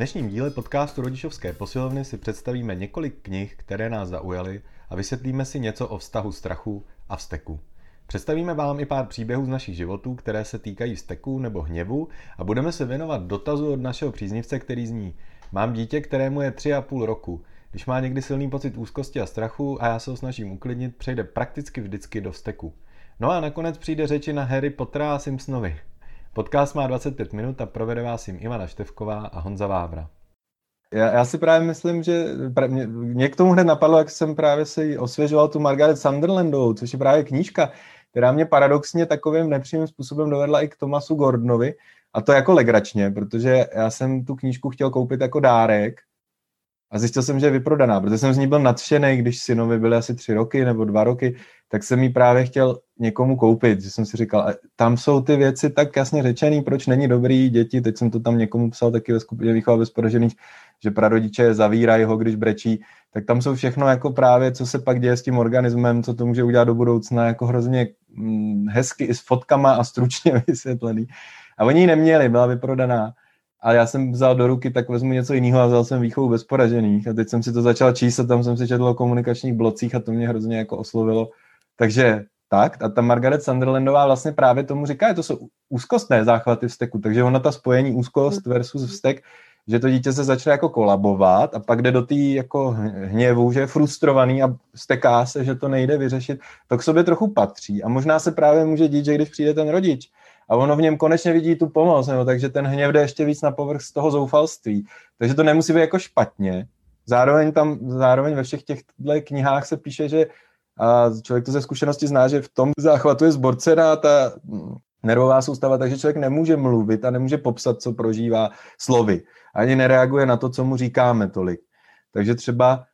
dnešním 0.00 0.28
díle 0.28 0.50
podcastu 0.50 1.02
Rodičovské 1.02 1.52
posilovny 1.52 2.04
si 2.04 2.18
představíme 2.18 2.74
několik 2.74 3.14
knih, 3.22 3.56
které 3.56 3.90
nás 3.90 4.08
zaujaly 4.08 4.62
a 4.90 4.96
vysvětlíme 4.96 5.44
si 5.44 5.60
něco 5.60 5.88
o 5.88 5.98
vztahu 5.98 6.32
strachu 6.32 6.84
a 7.08 7.16
vzteku. 7.16 7.60
Představíme 8.06 8.54
vám 8.54 8.80
i 8.80 8.86
pár 8.86 9.06
příběhů 9.06 9.44
z 9.44 9.48
našich 9.48 9.76
životů, 9.76 10.14
které 10.14 10.44
se 10.44 10.58
týkají 10.58 10.94
vzteku 10.94 11.38
nebo 11.38 11.62
hněvu 11.62 12.08
a 12.38 12.44
budeme 12.44 12.72
se 12.72 12.84
věnovat 12.84 13.22
dotazu 13.22 13.72
od 13.72 13.80
našeho 13.80 14.12
příznivce, 14.12 14.58
který 14.58 14.86
zní 14.86 15.14
Mám 15.52 15.72
dítě, 15.72 16.00
kterému 16.00 16.40
je 16.40 16.50
3,5 16.50 17.04
roku. 17.04 17.42
Když 17.70 17.86
má 17.86 18.00
někdy 18.00 18.22
silný 18.22 18.50
pocit 18.50 18.76
úzkosti 18.76 19.20
a 19.20 19.26
strachu 19.26 19.82
a 19.82 19.86
já 19.86 19.98
se 19.98 20.10
ho 20.10 20.16
snažím 20.16 20.52
uklidnit, 20.52 20.96
přejde 20.96 21.24
prakticky 21.24 21.80
vždycky 21.80 22.20
do 22.20 22.32
vzteku. 22.32 22.74
No 23.20 23.30
a 23.30 23.40
nakonec 23.40 23.78
přijde 23.78 24.06
řeči 24.06 24.32
na 24.32 24.44
Harry 24.44 24.70
Pottera 24.70 25.14
a 25.14 25.18
Simpsonovi. 25.18 25.76
Podcast 26.32 26.74
má 26.74 26.86
25 26.86 27.32
minut 27.32 27.60
a 27.60 27.66
provede 27.66 28.02
vás 28.02 28.28
jim 28.28 28.38
Ivana 28.40 28.66
Števková 28.66 29.26
a 29.26 29.40
Honza 29.40 29.66
Vávra. 29.66 30.10
Já, 30.94 31.12
já 31.12 31.24
si 31.24 31.38
právě 31.38 31.66
myslím, 31.66 32.02
že 32.02 32.24
mě, 32.66 32.86
mě 32.86 33.28
k 33.28 33.36
tomu 33.36 33.52
hned 33.52 33.64
napadlo, 33.64 33.98
jak 33.98 34.10
jsem 34.10 34.34
právě 34.34 34.66
si 34.66 34.98
osvěžoval 34.98 35.48
tu 35.48 35.60
Margaret 35.60 35.96
Sunderlandovou, 35.96 36.74
což 36.74 36.92
je 36.92 36.98
právě 36.98 37.24
knížka, 37.24 37.70
která 38.10 38.32
mě 38.32 38.46
paradoxně 38.46 39.06
takovým 39.06 39.50
nepřímým 39.50 39.86
způsobem 39.86 40.30
dovedla 40.30 40.60
i 40.60 40.68
k 40.68 40.76
Tomasu 40.76 41.14
Gordonovi, 41.14 41.74
a 42.14 42.20
to 42.20 42.32
jako 42.32 42.52
legračně, 42.52 43.10
protože 43.10 43.66
já 43.74 43.90
jsem 43.90 44.24
tu 44.24 44.36
knížku 44.36 44.70
chtěl 44.70 44.90
koupit 44.90 45.20
jako 45.20 45.40
dárek 45.40 46.00
a 46.90 46.98
zjistil 46.98 47.22
jsem, 47.22 47.40
že 47.40 47.46
je 47.46 47.52
vyprodaná, 47.52 48.00
protože 48.00 48.18
jsem 48.18 48.34
z 48.34 48.38
ní 48.38 48.46
byl 48.46 48.58
nadšený, 48.58 49.16
když 49.16 49.38
synovi 49.38 49.78
byly 49.78 49.96
asi 49.96 50.14
tři 50.14 50.34
roky 50.34 50.64
nebo 50.64 50.84
dva 50.84 51.04
roky, 51.04 51.36
tak 51.68 51.82
jsem 51.82 52.02
ji 52.02 52.08
právě 52.08 52.44
chtěl 52.44 52.78
někomu 52.98 53.36
koupit, 53.36 53.80
že 53.80 53.90
jsem 53.90 54.06
si 54.06 54.16
říkal, 54.16 54.52
tam 54.76 54.96
jsou 54.96 55.20
ty 55.20 55.36
věci 55.36 55.70
tak 55.70 55.96
jasně 55.96 56.22
řečený, 56.22 56.62
proč 56.62 56.86
není 56.86 57.08
dobrý 57.08 57.50
děti, 57.50 57.80
teď 57.80 57.98
jsem 57.98 58.10
to 58.10 58.20
tam 58.20 58.38
někomu 58.38 58.70
psal 58.70 58.90
taky 58.90 59.12
ve 59.12 59.20
skupině 59.20 59.52
výchova 59.52 59.76
bez 59.76 59.90
poražených, 59.90 60.36
že 60.82 60.90
prarodiče 60.90 61.54
zavírají 61.54 62.04
ho, 62.04 62.16
když 62.16 62.36
brečí, 62.36 62.82
tak 63.12 63.24
tam 63.24 63.42
jsou 63.42 63.54
všechno 63.54 63.88
jako 63.88 64.10
právě, 64.10 64.52
co 64.52 64.66
se 64.66 64.78
pak 64.78 65.00
děje 65.00 65.16
s 65.16 65.22
tím 65.22 65.38
organismem, 65.38 66.02
co 66.02 66.14
to 66.14 66.26
může 66.26 66.44
udělat 66.44 66.64
do 66.64 66.74
budoucna, 66.74 67.26
jako 67.26 67.46
hrozně 67.46 67.88
hm, 68.16 68.66
hezky 68.68 69.04
i 69.04 69.14
s 69.14 69.20
fotkama 69.20 69.74
a 69.74 69.84
stručně 69.84 70.42
vysvětlený. 70.46 71.06
A 71.58 71.64
oni 71.64 71.80
ji 71.80 71.86
neměli, 71.86 72.28
byla 72.28 72.46
vyprodaná. 72.46 73.12
A 73.62 73.72
já 73.72 73.86
jsem 73.86 74.12
vzal 74.12 74.34
do 74.34 74.46
ruky, 74.46 74.70
tak 74.70 74.88
vezmu 74.88 75.12
něco 75.12 75.34
jiného 75.34 75.60
a 75.60 75.66
vzal 75.66 75.84
jsem 75.84 76.00
výchovu 76.00 76.28
bez 76.28 76.44
poražených. 76.44 77.08
A 77.08 77.12
teď 77.12 77.28
jsem 77.28 77.42
si 77.42 77.52
to 77.52 77.62
začal 77.62 77.92
číst 77.92 78.18
a 78.18 78.26
tam 78.26 78.44
jsem 78.44 78.56
si 78.56 78.68
četl 78.68 78.84
o 78.84 78.94
komunikačních 78.94 79.54
blocích 79.54 79.94
a 79.94 80.00
to 80.00 80.12
mě 80.12 80.28
hrozně 80.28 80.58
jako 80.58 80.76
oslovilo. 80.76 81.30
Takže 81.76 82.24
tak, 82.48 82.82
a 82.82 82.88
ta 82.88 83.02
Margaret 83.02 83.42
Sunderlandová 83.42 84.06
vlastně 84.06 84.32
právě 84.32 84.64
tomu 84.64 84.86
říká, 84.86 85.08
že 85.08 85.14
to 85.14 85.22
jsou 85.22 85.38
úzkostné 85.68 86.24
záchvaty 86.24 86.68
vzteku, 86.68 86.98
takže 86.98 87.22
ona 87.22 87.38
ta 87.38 87.52
spojení 87.52 87.94
úzkost 87.94 88.46
versus 88.46 88.90
vztek, 88.90 89.22
že 89.68 89.78
to 89.78 89.90
dítě 89.90 90.12
se 90.12 90.24
začne 90.24 90.52
jako 90.52 90.68
kolabovat 90.68 91.54
a 91.54 91.60
pak 91.60 91.82
jde 91.82 91.92
do 91.92 92.02
té 92.02 92.14
jako 92.14 92.76
hněvu, 93.04 93.52
že 93.52 93.60
je 93.60 93.66
frustrovaný 93.66 94.42
a 94.42 94.56
steká 94.74 95.26
se, 95.26 95.44
že 95.44 95.54
to 95.54 95.68
nejde 95.68 95.98
vyřešit, 95.98 96.40
to 96.68 96.78
k 96.78 96.82
sobě 96.82 97.04
trochu 97.04 97.28
patří 97.28 97.82
a 97.82 97.88
možná 97.88 98.18
se 98.18 98.32
právě 98.32 98.64
může 98.64 98.88
dít, 98.88 99.04
že 99.04 99.14
když 99.14 99.28
přijde 99.28 99.54
ten 99.54 99.68
rodič 99.68 100.10
a 100.50 100.56
ono 100.56 100.76
v 100.76 100.82
něm 100.82 100.96
konečně 100.96 101.32
vidí 101.32 101.56
tu 101.56 101.68
pomoc, 101.68 102.06
nebo, 102.06 102.24
takže 102.24 102.48
ten 102.48 102.66
hněv 102.66 102.92
jde 102.92 103.00
ještě 103.00 103.24
víc 103.24 103.42
na 103.42 103.50
povrch 103.50 103.80
z 103.80 103.92
toho 103.92 104.10
zoufalství. 104.10 104.86
Takže 105.18 105.34
to 105.34 105.42
nemusí 105.42 105.72
být 105.72 105.80
jako 105.80 105.98
špatně. 105.98 106.66
Zároveň 107.06 107.52
tam, 107.52 107.78
zároveň 107.90 108.34
ve 108.34 108.42
všech 108.42 108.62
těchto 108.62 108.92
knihách 109.24 109.66
se 109.66 109.76
píše, 109.76 110.08
že 110.08 110.26
a 110.80 111.10
člověk 111.22 111.44
to 111.44 111.52
ze 111.52 111.62
zkušenosti 111.62 112.06
zná, 112.06 112.28
že 112.28 112.42
v 112.42 112.48
tom 112.48 112.72
záchvatu 112.78 113.24
je 113.24 113.32
zborcená 113.32 113.96
ta 113.96 114.32
nervová 115.02 115.42
soustava, 115.42 115.78
takže 115.78 115.98
člověk 115.98 116.16
nemůže 116.16 116.56
mluvit 116.56 117.04
a 117.04 117.10
nemůže 117.10 117.38
popsat, 117.38 117.82
co 117.82 117.92
prožívá 117.92 118.50
slovy. 118.78 119.22
Ani 119.54 119.76
nereaguje 119.76 120.26
na 120.26 120.36
to, 120.36 120.48
co 120.48 120.64
mu 120.64 120.76
říkáme 120.76 121.30
tolik. 121.30 121.60
Takže 122.12 122.34
třeba 122.34 122.84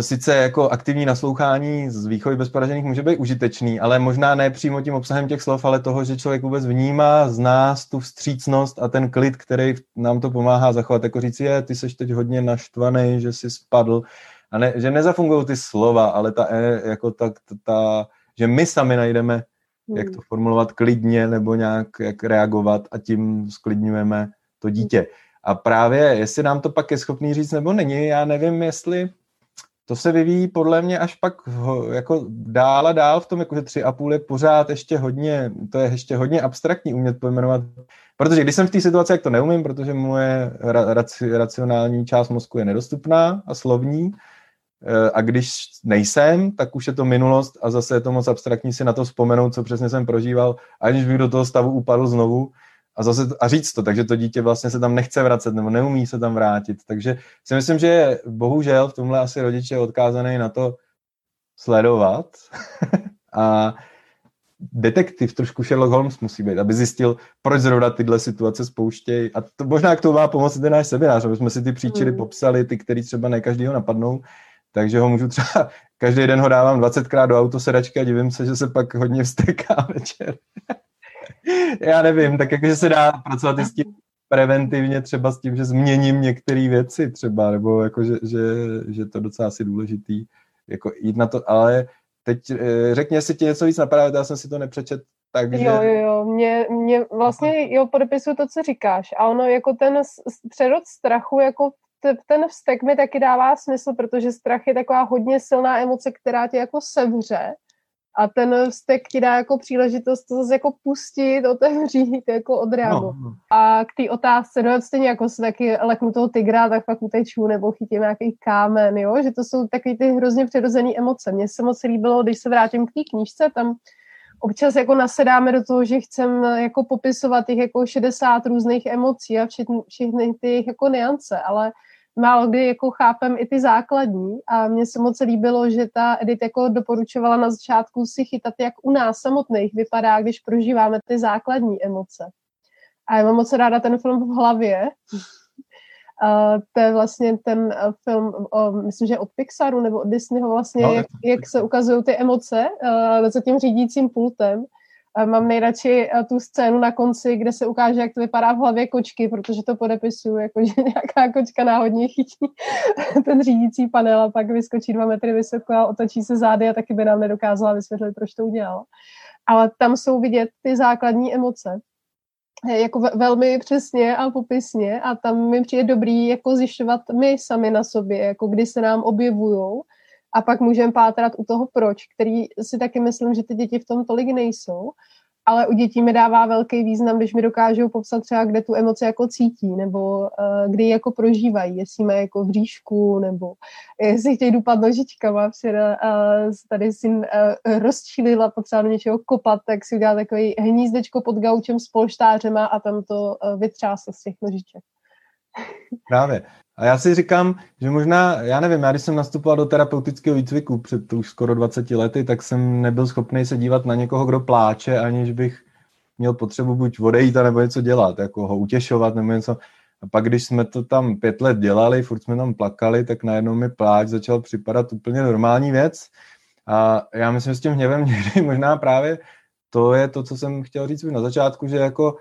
sice 0.00 0.36
jako 0.36 0.68
aktivní 0.68 1.06
naslouchání 1.06 1.90
z 1.90 2.06
výchovy 2.06 2.36
bez 2.36 2.48
poražených 2.48 2.84
může 2.84 3.02
být 3.02 3.16
užitečný, 3.16 3.80
ale 3.80 3.98
možná 3.98 4.34
ne 4.34 4.50
přímo 4.50 4.80
tím 4.80 4.94
obsahem 4.94 5.28
těch 5.28 5.42
slov, 5.42 5.64
ale 5.64 5.80
toho, 5.80 6.04
že 6.04 6.16
člověk 6.16 6.42
vůbec 6.42 6.66
vnímá 6.66 7.28
z 7.28 7.38
nás 7.38 7.86
tu 7.86 8.00
vstřícnost 8.00 8.82
a 8.82 8.88
ten 8.88 9.10
klid, 9.10 9.36
který 9.36 9.74
nám 9.96 10.20
to 10.20 10.30
pomáhá 10.30 10.72
zachovat. 10.72 11.04
Jako 11.04 11.20
říct, 11.20 11.40
je, 11.40 11.62
ty 11.62 11.74
seš 11.74 11.94
teď 11.94 12.10
hodně 12.10 12.42
naštvaný, 12.42 13.20
že 13.20 13.32
jsi 13.32 13.50
spadl. 13.50 14.02
A 14.50 14.58
ne, 14.58 14.72
že 14.76 14.90
nezafungují 14.90 15.46
ty 15.46 15.56
slova, 15.56 16.06
ale 16.06 16.32
ta, 16.32 16.46
e, 16.50 16.88
jako 16.88 17.10
ta, 17.10 17.30
ta, 17.30 17.54
ta, 17.64 18.06
že 18.38 18.46
my 18.46 18.66
sami 18.66 18.96
najdeme, 18.96 19.42
hmm. 19.88 19.96
jak 19.96 20.10
to 20.10 20.20
formulovat 20.28 20.72
klidně 20.72 21.28
nebo 21.28 21.54
nějak 21.54 21.88
jak 22.00 22.24
reagovat 22.24 22.88
a 22.90 22.98
tím 22.98 23.50
sklidňujeme 23.50 24.30
to 24.58 24.70
dítě. 24.70 25.06
A 25.44 25.54
právě, 25.54 26.00
jestli 26.00 26.42
nám 26.42 26.60
to 26.60 26.70
pak 26.70 26.90
je 26.90 26.98
schopný 26.98 27.34
říct 27.34 27.52
nebo 27.52 27.72
není, 27.72 28.06
já 28.06 28.24
nevím, 28.24 28.62
jestli 28.62 29.10
to 29.88 29.96
se 29.96 30.12
vyvíjí 30.12 30.48
podle 30.48 30.82
mě 30.82 30.98
až 30.98 31.14
pak 31.14 31.34
jako 31.92 32.26
dál 32.28 32.86
a 32.86 32.92
dál 32.92 33.20
v 33.20 33.26
tom, 33.26 33.38
jako 33.38 33.54
že 33.54 33.62
tři 33.62 33.82
a 33.82 33.92
půl 33.92 34.12
je 34.12 34.18
pořád 34.18 34.70
ještě 34.70 34.98
hodně, 34.98 35.52
to 35.72 35.78
je 35.78 35.90
ještě 35.90 36.16
hodně 36.16 36.40
abstraktní 36.40 36.94
umět 36.94 37.20
pojmenovat, 37.20 37.62
protože 38.16 38.42
když 38.42 38.54
jsem 38.54 38.66
v 38.66 38.70
té 38.70 38.80
situaci, 38.80 39.12
jak 39.12 39.22
to 39.22 39.30
neumím, 39.30 39.62
protože 39.62 39.94
moje 39.94 40.56
raci, 40.94 41.38
racionální 41.38 42.06
část 42.06 42.28
mozku 42.28 42.58
je 42.58 42.64
nedostupná 42.64 43.42
a 43.46 43.54
slovní, 43.54 44.10
eh, 44.86 45.10
a 45.14 45.20
když 45.20 45.64
nejsem, 45.84 46.52
tak 46.52 46.76
už 46.76 46.86
je 46.86 46.92
to 46.92 47.04
minulost 47.04 47.58
a 47.62 47.70
zase 47.70 47.94
je 47.94 48.00
to 48.00 48.12
moc 48.12 48.28
abstraktní 48.28 48.72
si 48.72 48.84
na 48.84 48.92
to 48.92 49.04
vzpomenout, 49.04 49.54
co 49.54 49.62
přesně 49.62 49.88
jsem 49.88 50.06
prožíval, 50.06 50.56
aniž 50.80 51.04
bych 51.04 51.18
do 51.18 51.28
toho 51.28 51.44
stavu 51.44 51.70
upadl 51.72 52.06
znovu 52.06 52.50
a 52.96 53.02
zase 53.02 53.28
a 53.40 53.48
říct 53.48 53.72
to, 53.72 53.82
takže 53.82 54.04
to 54.04 54.16
dítě 54.16 54.42
vlastně 54.42 54.70
se 54.70 54.80
tam 54.80 54.94
nechce 54.94 55.22
vracet 55.22 55.54
nebo 55.54 55.70
neumí 55.70 56.06
se 56.06 56.18
tam 56.18 56.34
vrátit. 56.34 56.78
Takže 56.86 57.18
si 57.44 57.54
myslím, 57.54 57.78
že 57.78 57.86
je 57.86 58.20
bohužel 58.26 58.88
v 58.88 58.94
tomhle 58.94 59.18
asi 59.18 59.42
rodiče 59.42 59.78
odkázaný 59.78 60.38
na 60.38 60.48
to 60.48 60.76
sledovat 61.56 62.26
a 63.34 63.74
detektiv, 64.72 65.34
trošku 65.34 65.62
Sherlock 65.62 65.92
Holmes 65.92 66.20
musí 66.20 66.42
být, 66.42 66.58
aby 66.58 66.74
zjistil, 66.74 67.16
proč 67.42 67.60
zrovna 67.60 67.90
tyhle 67.90 68.18
situace 68.18 68.64
spouštějí. 68.64 69.30
A 69.34 69.40
to 69.56 69.64
možná 69.64 69.96
k 69.96 70.00
tomu 70.00 70.14
má 70.14 70.28
pomoct 70.28 70.58
ten 70.58 70.72
náš 70.72 70.86
seminář, 70.86 71.24
aby 71.24 71.36
jsme 71.36 71.50
si 71.50 71.62
ty 71.62 71.72
příčiny 71.72 72.10
mm. 72.10 72.16
popsali, 72.16 72.64
ty, 72.64 72.78
který 72.78 73.02
třeba 73.02 73.28
ne 73.28 73.40
každýho 73.40 73.72
napadnou, 73.72 74.22
takže 74.72 75.00
ho 75.00 75.08
můžu 75.08 75.28
třeba, 75.28 75.68
každý 75.98 76.26
den 76.26 76.40
ho 76.40 76.48
dávám 76.48 76.80
20krát 76.80 77.26
do 77.26 77.40
autosedačky 77.40 78.00
a 78.00 78.04
divím 78.04 78.30
se, 78.30 78.46
že 78.46 78.56
se 78.56 78.66
pak 78.68 78.94
hodně 78.94 79.24
vsteká 79.24 79.88
večer. 79.94 80.36
Já 81.80 82.02
nevím, 82.02 82.38
tak 82.38 82.52
jakože 82.52 82.76
se 82.76 82.88
dá 82.88 83.12
pracovat 83.12 83.58
i 83.58 83.64
s 83.64 83.74
tím 83.74 83.84
preventivně 84.28 85.02
třeba 85.02 85.32
s 85.32 85.40
tím, 85.40 85.56
že 85.56 85.64
změním 85.64 86.20
některé 86.20 86.68
věci 86.68 87.10
třeba, 87.10 87.50
nebo 87.50 87.82
jako, 87.82 88.04
že, 88.04 88.14
že, 88.22 88.38
že 88.88 89.06
to 89.06 89.20
docela 89.20 89.48
asi 89.48 89.64
důležitý, 89.64 90.24
jako 90.68 90.92
jít 91.00 91.16
na 91.16 91.26
to, 91.26 91.50
ale 91.50 91.86
teď 92.22 92.50
eh, 92.50 92.94
řekně, 92.94 93.16
jestli 93.16 93.34
ti 93.34 93.44
něco 93.44 93.64
víc 93.64 93.76
napadá, 93.76 94.18
já 94.18 94.24
jsem 94.24 94.36
si 94.36 94.48
to 94.48 94.58
nepřečet 94.58 95.02
takže... 95.32 95.64
Jo, 95.64 95.82
jo, 95.82 95.94
jo, 95.94 96.24
mě, 96.24 96.66
mě 96.70 97.04
vlastně, 97.12 97.74
jo, 97.74 97.86
podepisuju 97.86 98.36
to, 98.36 98.46
co 98.46 98.62
říkáš 98.62 99.14
a 99.18 99.26
ono 99.26 99.44
jako 99.44 99.72
ten 99.72 100.02
přerod 100.50 100.86
strachu, 100.86 101.40
jako 101.40 101.70
ten 102.26 102.48
vztek 102.48 102.82
mi 102.82 102.96
taky 102.96 103.20
dává 103.20 103.56
smysl, 103.56 103.92
protože 103.92 104.32
strach 104.32 104.66
je 104.66 104.74
taková 104.74 105.02
hodně 105.02 105.40
silná 105.40 105.78
emoce, 105.80 106.12
která 106.12 106.46
tě 106.46 106.56
jako 106.56 106.80
sevře 106.80 107.54
a 108.18 108.28
ten 108.28 108.70
vztek 108.70 109.02
ti 109.08 109.20
dá 109.20 109.36
jako 109.36 109.58
příležitost 109.58 110.24
to 110.24 110.42
zase 110.42 110.54
jako 110.54 110.72
pustit, 110.84 111.46
otevřít, 111.46 112.24
jako 112.28 112.60
odreagovat. 112.60 113.16
No, 113.20 113.30
no. 113.30 113.36
A 113.50 113.84
k 113.84 113.88
té 113.96 114.10
otázce, 114.10 114.62
no 114.62 114.82
stejně 114.82 115.08
jako 115.08 115.28
se 115.28 115.42
taky 115.42 115.76
leknu 115.76 116.12
toho 116.12 116.28
tygra, 116.28 116.68
tak 116.68 116.84
fakt 116.84 117.02
uteču, 117.02 117.46
nebo 117.46 117.72
chytím 117.72 118.00
nějaký 118.00 118.36
kámen, 118.44 118.98
jo, 118.98 119.22
že 119.22 119.30
to 119.30 119.44
jsou 119.44 119.66
takový 119.66 119.98
ty 119.98 120.12
hrozně 120.12 120.46
přirozené 120.46 120.90
emoce. 120.96 121.32
Mně 121.32 121.48
se 121.48 121.62
moc 121.62 121.82
líbilo, 121.82 122.22
když 122.22 122.38
se 122.38 122.48
vrátím 122.48 122.86
k 122.86 122.92
té 122.92 123.00
knížce, 123.10 123.50
tam 123.54 123.76
občas 124.40 124.76
jako 124.76 124.94
nasedáme 124.94 125.52
do 125.52 125.64
toho, 125.64 125.84
že 125.84 126.00
chcem 126.00 126.44
jako 126.44 126.84
popisovat 126.84 127.46
těch 127.46 127.58
jako 127.58 127.86
60 127.86 128.46
různých 128.46 128.86
emocí 128.86 129.38
a 129.38 129.46
všechny, 129.46 129.76
všechny 129.88 130.34
ty 130.40 130.64
jako 130.66 130.88
niance, 130.88 131.40
ale 131.40 131.72
málo 132.16 132.46
kdy 132.46 132.66
jako 132.66 132.90
chápem 132.90 133.36
i 133.38 133.46
ty 133.46 133.60
základní 133.60 134.38
a 134.46 134.68
mně 134.68 134.86
se 134.86 134.98
moc 134.98 135.20
líbilo, 135.20 135.70
že 135.70 135.88
ta 135.94 136.18
Edith 136.20 136.42
jako 136.42 136.68
doporučovala 136.68 137.36
na 137.36 137.50
začátku 137.50 138.06
si 138.06 138.24
chytat, 138.24 138.54
jak 138.60 138.74
u 138.82 138.90
nás 138.90 139.18
samotných 139.18 139.74
vypadá, 139.74 140.22
když 140.22 140.40
prožíváme 140.40 140.98
ty 141.06 141.18
základní 141.18 141.84
emoce. 141.84 142.30
A 143.08 143.18
já 143.18 143.24
mám 143.24 143.36
moc 143.36 143.52
ráda 143.52 143.80
ten 143.80 143.98
film 143.98 144.30
v 144.30 144.36
hlavě. 144.36 144.90
Uh, 146.22 146.62
to 146.72 146.80
je 146.80 146.92
vlastně 146.92 147.38
ten 147.38 147.58
uh, 147.58 147.92
film, 148.04 148.46
o, 148.50 148.72
myslím, 148.72 149.08
že 149.08 149.18
od 149.18 149.28
Pixaru 149.36 149.80
nebo 149.80 150.00
od 150.00 150.08
Disneyho 150.08 150.50
vlastně, 150.50 150.82
no, 150.82 150.92
jak, 150.92 151.06
jak 151.24 151.48
se 151.48 151.62
ukazují 151.62 152.04
ty 152.04 152.16
emoce 152.16 152.68
uh, 152.82 153.28
za 153.28 153.40
tím 153.40 153.58
řídícím 153.58 154.08
pultem. 154.08 154.64
Mám 155.24 155.48
nejradši 155.48 156.10
eh, 156.12 156.24
tu 156.24 156.40
scénu 156.40 156.78
na 156.78 156.92
konci, 156.92 157.36
kde 157.36 157.52
se 157.52 157.66
ukáže, 157.66 158.00
jak 158.00 158.14
to 158.14 158.20
vypadá 158.20 158.52
v 158.52 158.56
hlavě 158.56 158.86
kočky, 158.86 159.28
protože 159.28 159.62
to 159.66 159.76
podepisuju, 159.76 160.36
jako 160.36 160.60
že 160.64 160.82
nějaká 160.82 161.32
kočka 161.32 161.64
náhodně 161.64 162.08
chytí 162.08 162.46
ten 163.24 163.42
řídící 163.42 163.88
panel 163.88 164.20
a 164.20 164.30
pak 164.30 164.50
vyskočí 164.50 164.92
dva 164.92 165.06
metry 165.06 165.32
vysoko 165.32 165.72
a 165.72 165.86
otočí 165.86 166.22
se 166.22 166.36
zády 166.36 166.68
a 166.68 166.74
taky 166.74 166.94
by 166.94 167.04
nám 167.04 167.20
nedokázala 167.20 167.72
vysvětlit, 167.72 168.14
proč 168.14 168.34
to 168.34 168.46
udělala. 168.46 168.84
Ale 169.48 169.70
tam 169.78 169.96
jsou 169.96 170.20
vidět 170.20 170.48
ty 170.62 170.76
základní 170.76 171.34
emoce. 171.34 171.80
jako 172.68 173.00
velmi 173.14 173.58
přesně 173.58 174.16
a 174.16 174.30
popisně 174.30 175.00
a 175.00 175.14
tam 175.14 175.50
mi 175.50 175.62
přijde 175.62 175.84
dobrý 175.84 176.26
jako 176.26 176.56
zjišťovat 176.56 177.00
my 177.20 177.36
sami 177.38 177.70
na 177.70 177.84
sobě, 177.84 178.18
jako 178.18 178.46
kdy 178.46 178.66
se 178.66 178.80
nám 178.80 179.02
objevují 179.02 179.80
a 180.36 180.42
pak 180.42 180.60
můžeme 180.60 180.92
pátrat 180.92 181.32
u 181.38 181.44
toho 181.44 181.68
proč, 181.72 182.04
který 182.14 182.44
si 182.62 182.78
taky 182.78 183.00
myslím, 183.00 183.34
že 183.34 183.42
ty 183.42 183.54
děti 183.54 183.78
v 183.78 183.84
tom 183.84 184.04
tolik 184.04 184.28
nejsou 184.28 184.92
ale 185.46 185.66
u 185.66 185.72
dětí 185.72 186.02
mi 186.02 186.12
dává 186.12 186.46
velký 186.46 186.84
význam, 186.84 187.16
když 187.16 187.34
mi 187.34 187.42
dokážou 187.42 187.88
popsat 187.88 188.20
třeba, 188.20 188.44
kde 188.44 188.62
tu 188.62 188.74
emoci 188.74 189.04
jako 189.04 189.28
cítí, 189.28 189.76
nebo 189.76 190.18
uh, 190.18 190.28
kdy 190.68 190.84
ji 190.84 190.90
jako 190.90 191.10
prožívají, 191.10 191.76
jestli 191.76 192.04
mají 192.04 192.20
jako 192.20 192.44
v 192.44 192.50
říšku, 192.50 193.18
nebo 193.18 193.52
jestli 194.00 194.36
chtějí 194.36 194.50
dupat 194.50 194.80
nožičkama. 194.80 195.50
Včera 195.50 195.96
uh, 196.04 196.52
tady 196.68 196.92
syn 196.92 197.16
uh, 197.16 197.78
rozčílila, 197.78 198.50
potřeba 198.50 198.82
do 198.82 198.88
něčeho 198.88 199.18
kopat, 199.18 199.60
tak 199.66 199.84
si 199.84 199.96
udělá 199.96 200.14
takový 200.14 200.54
hnízdečko 200.58 201.20
pod 201.20 201.36
gaučem 201.36 201.80
s 201.80 201.88
polštářema 201.88 202.64
a 202.64 202.80
tam 202.80 203.02
to 203.02 203.14
uh, 203.14 203.60
vytřásl 203.60 204.12
z 204.12 204.22
těch 204.22 204.34
nožiček. 204.42 204.82
Právě. 206.08 206.42
A 206.76 206.84
já 206.84 206.98
si 206.98 207.14
říkám, 207.14 207.58
že 207.80 207.90
možná, 207.90 208.42
já 208.42 208.60
nevím, 208.60 208.82
já 208.82 208.90
když 208.90 209.02
jsem 209.02 209.14
nastupoval 209.14 209.56
do 209.56 209.64
terapeutického 209.64 210.36
výcviku 210.36 210.78
před 210.78 211.12
už 211.12 211.28
skoro 211.28 211.54
20 211.54 211.90
lety, 211.90 212.24
tak 212.24 212.42
jsem 212.42 212.82
nebyl 212.82 213.06
schopný 213.06 213.46
se 213.46 213.56
dívat 213.56 213.86
na 213.86 213.94
někoho, 213.94 214.26
kdo 214.26 214.40
pláče, 214.40 214.98
aniž 214.98 215.32
bych 215.32 215.58
měl 216.18 216.34
potřebu 216.34 216.74
buď 216.74 217.00
odejít 217.00 217.34
nebo 217.34 217.60
něco 217.60 217.80
dělat, 217.80 218.18
jako 218.18 218.46
ho 218.46 218.58
utěšovat 218.58 219.14
nebo 219.14 219.32
něco. 219.32 219.56
A 220.02 220.06
pak, 220.10 220.24
když 220.24 220.44
jsme 220.44 220.64
to 220.64 220.82
tam 220.82 221.16
pět 221.16 221.40
let 221.40 221.58
dělali, 221.58 222.02
furt 222.02 222.22
jsme 222.22 222.36
tam 222.36 222.54
plakali, 222.54 223.04
tak 223.04 223.24
najednou 223.24 223.54
mi 223.54 223.68
pláč 223.68 224.08
začal 224.08 224.40
připadat 224.40 224.92
úplně 224.92 225.22
normální 225.22 225.72
věc. 225.72 226.06
A 226.66 227.02
já 227.14 227.30
myslím, 227.30 227.52
že 227.52 227.56
s 227.56 227.60
tím 227.60 227.72
hněvem 227.72 228.04
někdy 228.04 228.42
možná 228.42 228.76
právě 228.76 229.18
to 229.70 229.94
je 229.94 230.08
to, 230.08 230.22
co 230.22 230.36
jsem 230.36 230.62
chtěl 230.62 230.88
říct 230.88 231.02
na 231.02 231.20
začátku, 231.20 231.66
že 231.66 231.76
jako 231.76 232.16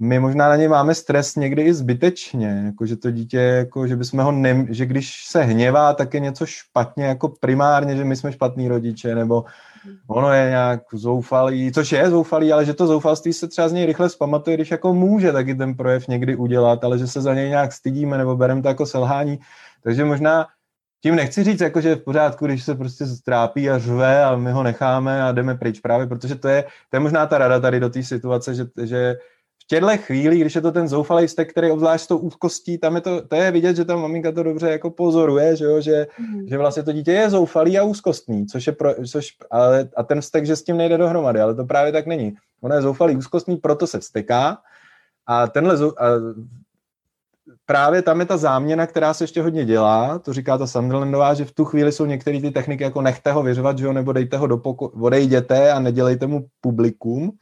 my 0.00 0.18
možná 0.18 0.48
na 0.48 0.56
něj 0.56 0.68
máme 0.68 0.94
stres 0.94 1.36
někdy 1.36 1.62
i 1.62 1.74
zbytečně, 1.74 2.62
jako 2.66 2.86
že 2.86 2.96
to 2.96 3.10
dítě, 3.10 3.38
jako 3.38 3.86
že 3.86 3.96
bychom 3.96 4.20
ho 4.20 4.32
ne, 4.32 4.66
že 4.70 4.86
když 4.86 5.24
se 5.26 5.42
hněvá, 5.42 5.92
tak 5.92 6.14
je 6.14 6.20
něco 6.20 6.46
špatně, 6.46 7.04
jako 7.04 7.28
primárně, 7.40 7.96
že 7.96 8.04
my 8.04 8.16
jsme 8.16 8.32
špatní 8.32 8.68
rodiče, 8.68 9.14
nebo 9.14 9.44
ono 10.06 10.32
je 10.32 10.50
nějak 10.50 10.80
zoufalý, 10.92 11.72
což 11.72 11.92
je 11.92 12.10
zoufalý, 12.10 12.52
ale 12.52 12.64
že 12.64 12.74
to 12.74 12.86
zoufalství 12.86 13.32
se 13.32 13.48
třeba 13.48 13.68
z 13.68 13.72
něj 13.72 13.86
rychle 13.86 14.08
zpamatuje, 14.08 14.56
když 14.56 14.70
jako 14.70 14.94
může 14.94 15.32
taky 15.32 15.54
ten 15.54 15.74
projev 15.74 16.08
někdy 16.08 16.36
udělat, 16.36 16.84
ale 16.84 16.98
že 16.98 17.06
se 17.06 17.20
za 17.20 17.34
něj 17.34 17.48
nějak 17.48 17.72
stydíme, 17.72 18.18
nebo 18.18 18.36
bereme 18.36 18.62
to 18.62 18.68
jako 18.68 18.86
selhání. 18.86 19.38
Takže 19.82 20.04
možná 20.04 20.46
tím 21.02 21.16
nechci 21.16 21.44
říct, 21.44 21.60
jako, 21.60 21.80
že 21.80 21.88
je 21.88 21.96
v 21.96 22.04
pořádku, 22.04 22.46
když 22.46 22.64
se 22.64 22.74
prostě 22.74 23.06
strápí 23.06 23.70
a 23.70 23.78
řve 23.78 24.24
a 24.24 24.36
my 24.36 24.52
ho 24.52 24.62
necháme 24.62 25.22
a 25.22 25.32
jdeme 25.32 25.54
pryč 25.54 25.80
právě, 25.80 26.06
protože 26.06 26.34
to 26.34 26.48
je, 26.48 26.64
to 26.90 26.96
je 26.96 27.00
možná 27.00 27.26
ta 27.26 27.38
rada 27.38 27.60
tady 27.60 27.80
do 27.80 27.90
té 27.90 28.02
situace, 28.02 28.54
že, 28.54 28.66
že 28.82 29.16
těchto 29.68 29.96
chvíli, 29.96 30.38
když 30.38 30.54
je 30.54 30.60
to 30.60 30.72
ten 30.72 30.88
zoufalý 30.88 31.28
stek, 31.28 31.50
který 31.50 31.70
obzvlášť 31.70 32.04
s 32.04 32.06
tou 32.06 32.18
úzkostí, 32.18 32.78
tam 32.78 32.94
je 32.94 33.00
to, 33.00 33.22
to 33.28 33.36
je 33.36 33.50
vidět, 33.50 33.76
že 33.76 33.84
ta 33.84 33.96
maminka 33.96 34.32
to 34.32 34.42
dobře 34.42 34.70
jako 34.70 34.90
pozoruje, 34.90 35.56
že, 35.56 35.64
jo, 35.64 35.80
že, 35.80 36.06
mm. 36.18 36.48
že 36.48 36.58
vlastně 36.58 36.82
to 36.82 36.92
dítě 36.92 37.12
je 37.12 37.30
zoufalý 37.30 37.78
a 37.78 37.82
úzkostný, 37.82 38.46
což 38.46 38.66
je 38.66 38.72
pro, 38.72 38.94
což, 39.10 39.28
ale, 39.50 39.88
a 39.96 40.02
ten 40.02 40.20
vztek, 40.20 40.46
že 40.46 40.56
s 40.56 40.62
tím 40.62 40.76
nejde 40.76 40.96
dohromady, 40.98 41.40
ale 41.40 41.54
to 41.54 41.64
právě 41.64 41.92
tak 41.92 42.06
není. 42.06 42.36
Ono 42.60 42.74
je 42.74 42.82
zoufalý, 42.82 43.16
úzkostný, 43.16 43.56
proto 43.56 43.86
se 43.86 43.98
vsteká 43.98 44.58
a 45.26 45.46
tenhle 45.46 45.76
a 45.76 46.06
právě 47.66 48.02
tam 48.02 48.20
je 48.20 48.26
ta 48.26 48.36
záměna, 48.36 48.86
která 48.86 49.14
se 49.14 49.24
ještě 49.24 49.42
hodně 49.42 49.64
dělá, 49.64 50.18
to 50.18 50.32
říká 50.32 50.58
ta 50.58 50.66
Sunderlandová, 50.66 51.34
že 51.34 51.44
v 51.44 51.52
tu 51.52 51.64
chvíli 51.64 51.92
jsou 51.92 52.06
některé 52.06 52.40
ty 52.40 52.50
techniky, 52.50 52.84
jako 52.84 53.02
nechte 53.02 53.32
ho 53.32 53.42
vyřvat, 53.42 53.78
že 53.78 53.84
jo, 53.84 53.92
nebo 53.92 54.12
dejte 54.12 54.36
ho 54.36 54.46
do 54.46 54.56
poko- 54.56 54.90
odejděte 55.02 55.72
a 55.72 55.80
nedělejte 55.80 56.26
mu 56.26 56.46
publikum, 56.60 57.32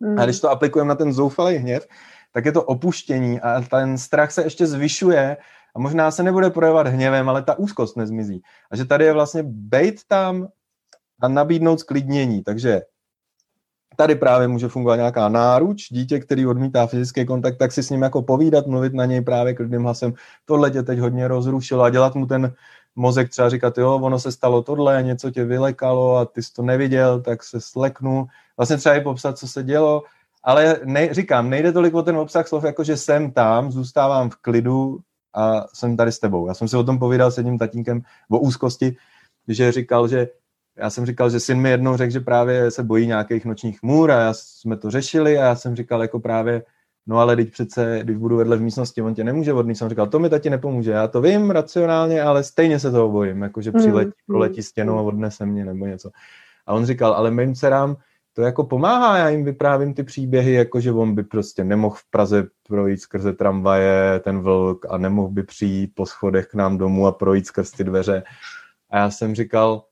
Mm. 0.00 0.18
A 0.18 0.24
když 0.24 0.40
to 0.40 0.50
aplikujeme 0.50 0.88
na 0.88 0.94
ten 0.94 1.12
zoufalý 1.12 1.56
hněv, 1.56 1.86
tak 2.32 2.44
je 2.44 2.52
to 2.52 2.62
opuštění 2.62 3.40
a 3.40 3.60
ten 3.60 3.98
strach 3.98 4.32
se 4.32 4.42
ještě 4.42 4.66
zvyšuje 4.66 5.36
a 5.76 5.78
možná 5.78 6.10
se 6.10 6.22
nebude 6.22 6.50
projevovat 6.50 6.86
hněvem, 6.86 7.28
ale 7.28 7.42
ta 7.42 7.58
úzkost 7.58 7.96
nezmizí. 7.96 8.42
A 8.70 8.76
že 8.76 8.84
tady 8.84 9.04
je 9.04 9.12
vlastně 9.12 9.42
bejt 9.46 10.00
tam 10.08 10.48
a 11.20 11.28
nabídnout 11.28 11.80
sklidnění. 11.80 12.42
Takže 12.42 12.82
tady 13.96 14.14
právě 14.14 14.48
může 14.48 14.68
fungovat 14.68 14.96
nějaká 14.96 15.28
náruč, 15.28 15.88
dítě, 15.90 16.20
který 16.20 16.46
odmítá 16.46 16.86
fyzický 16.86 17.26
kontakt, 17.26 17.56
tak 17.56 17.72
si 17.72 17.82
s 17.82 17.90
ním 17.90 18.02
jako 18.02 18.22
povídat, 18.22 18.66
mluvit 18.66 18.94
na 18.94 19.04
něj 19.04 19.20
právě 19.20 19.54
klidným 19.54 19.82
hlasem, 19.82 20.14
tohle 20.44 20.70
tě 20.70 20.82
teď 20.82 20.98
hodně 20.98 21.28
rozrušilo 21.28 21.82
a 21.82 21.90
dělat 21.90 22.14
mu 22.14 22.26
ten 22.26 22.54
mozek 22.96 23.28
třeba 23.28 23.48
říkat, 23.48 23.78
jo, 23.78 23.94
ono 23.94 24.18
se 24.18 24.32
stalo 24.32 24.62
tohle, 24.62 25.02
něco 25.02 25.30
tě 25.30 25.44
vylekalo 25.44 26.16
a 26.16 26.24
ty 26.24 26.42
jsi 26.42 26.52
to 26.52 26.62
neviděl, 26.62 27.20
tak 27.20 27.42
se 27.42 27.60
sleknu. 27.60 28.26
Vlastně 28.56 28.76
třeba 28.76 28.94
i 28.94 29.00
popsat, 29.00 29.38
co 29.38 29.48
se 29.48 29.62
dělo, 29.62 30.02
ale 30.44 30.80
ne, 30.84 31.14
říkám, 31.14 31.50
nejde 31.50 31.72
tolik 31.72 31.94
o 31.94 32.02
ten 32.02 32.16
obsah 32.16 32.48
slov, 32.48 32.64
jako 32.64 32.84
že 32.84 32.96
jsem 32.96 33.30
tam, 33.30 33.72
zůstávám 33.72 34.30
v 34.30 34.36
klidu 34.36 34.98
a 35.34 35.64
jsem 35.74 35.96
tady 35.96 36.12
s 36.12 36.18
tebou. 36.18 36.48
Já 36.48 36.54
jsem 36.54 36.68
si 36.68 36.76
o 36.76 36.84
tom 36.84 36.98
povídal 36.98 37.30
s 37.30 37.36
jedním 37.36 37.58
tatínkem 37.58 38.02
o 38.30 38.38
úzkosti, 38.38 38.96
že 39.48 39.72
říkal, 39.72 40.08
že 40.08 40.28
já 40.76 40.90
jsem 40.90 41.06
říkal, 41.06 41.30
že 41.30 41.40
syn 41.40 41.60
mi 41.60 41.70
jednou 41.70 41.96
řekl, 41.96 42.12
že 42.12 42.20
právě 42.20 42.70
se 42.70 42.82
bojí 42.82 43.06
nějakých 43.06 43.44
nočních 43.44 43.82
můr 43.82 44.10
a 44.10 44.20
já 44.20 44.34
jsme 44.34 44.76
to 44.76 44.90
řešili 44.90 45.38
a 45.38 45.44
já 45.44 45.54
jsem 45.54 45.76
říkal 45.76 46.02
jako 46.02 46.20
právě, 46.20 46.62
no 47.06 47.18
ale 47.18 47.36
teď 47.36 47.52
přece, 47.52 48.00
když 48.02 48.16
budu 48.16 48.36
vedle 48.36 48.56
v 48.56 48.60
místnosti, 48.60 49.02
on 49.02 49.14
tě 49.14 49.24
nemůže 49.24 49.52
odníst. 49.52 49.78
Jsem 49.78 49.88
říkal, 49.88 50.06
to 50.06 50.18
mi 50.18 50.30
tati 50.30 50.50
nepomůže, 50.50 50.90
já 50.90 51.08
to 51.08 51.20
vím 51.20 51.50
racionálně, 51.50 52.22
ale 52.22 52.44
stejně 52.44 52.78
se 52.78 52.90
toho 52.90 53.08
bojím, 53.08 53.42
jakože 53.42 53.72
přiletí, 53.72 54.06
mm, 54.06 54.12
proletí 54.26 54.62
stěnou 54.62 54.98
a 54.98 55.02
odnese 55.02 55.46
mě 55.46 55.64
nebo 55.64 55.86
něco. 55.86 56.10
A 56.66 56.74
on 56.74 56.86
říkal, 56.86 57.12
ale 57.12 57.30
mým 57.30 57.54
dcerám 57.54 57.96
to 58.36 58.42
jako 58.42 58.64
pomáhá, 58.64 59.18
já 59.18 59.28
jim 59.28 59.44
vyprávím 59.44 59.94
ty 59.94 60.02
příběhy, 60.02 60.52
jako 60.52 60.80
že 60.80 60.92
on 60.92 61.14
by 61.14 61.22
prostě 61.22 61.64
nemohl 61.64 61.94
v 61.94 62.10
Praze 62.10 62.46
projít 62.68 63.00
skrze 63.00 63.32
tramvaje, 63.32 64.20
ten 64.20 64.40
vlk, 64.40 64.86
a 64.88 64.98
nemohl 64.98 65.28
by 65.28 65.42
přijít 65.42 65.90
po 65.94 66.06
schodech 66.06 66.46
k 66.46 66.54
nám 66.54 66.78
domů 66.78 67.06
a 67.06 67.12
projít 67.12 67.46
skrz 67.46 67.70
ty 67.70 67.84
dveře. 67.84 68.22
A 68.90 68.98
já 68.98 69.10
jsem 69.10 69.34
říkal, 69.34 69.84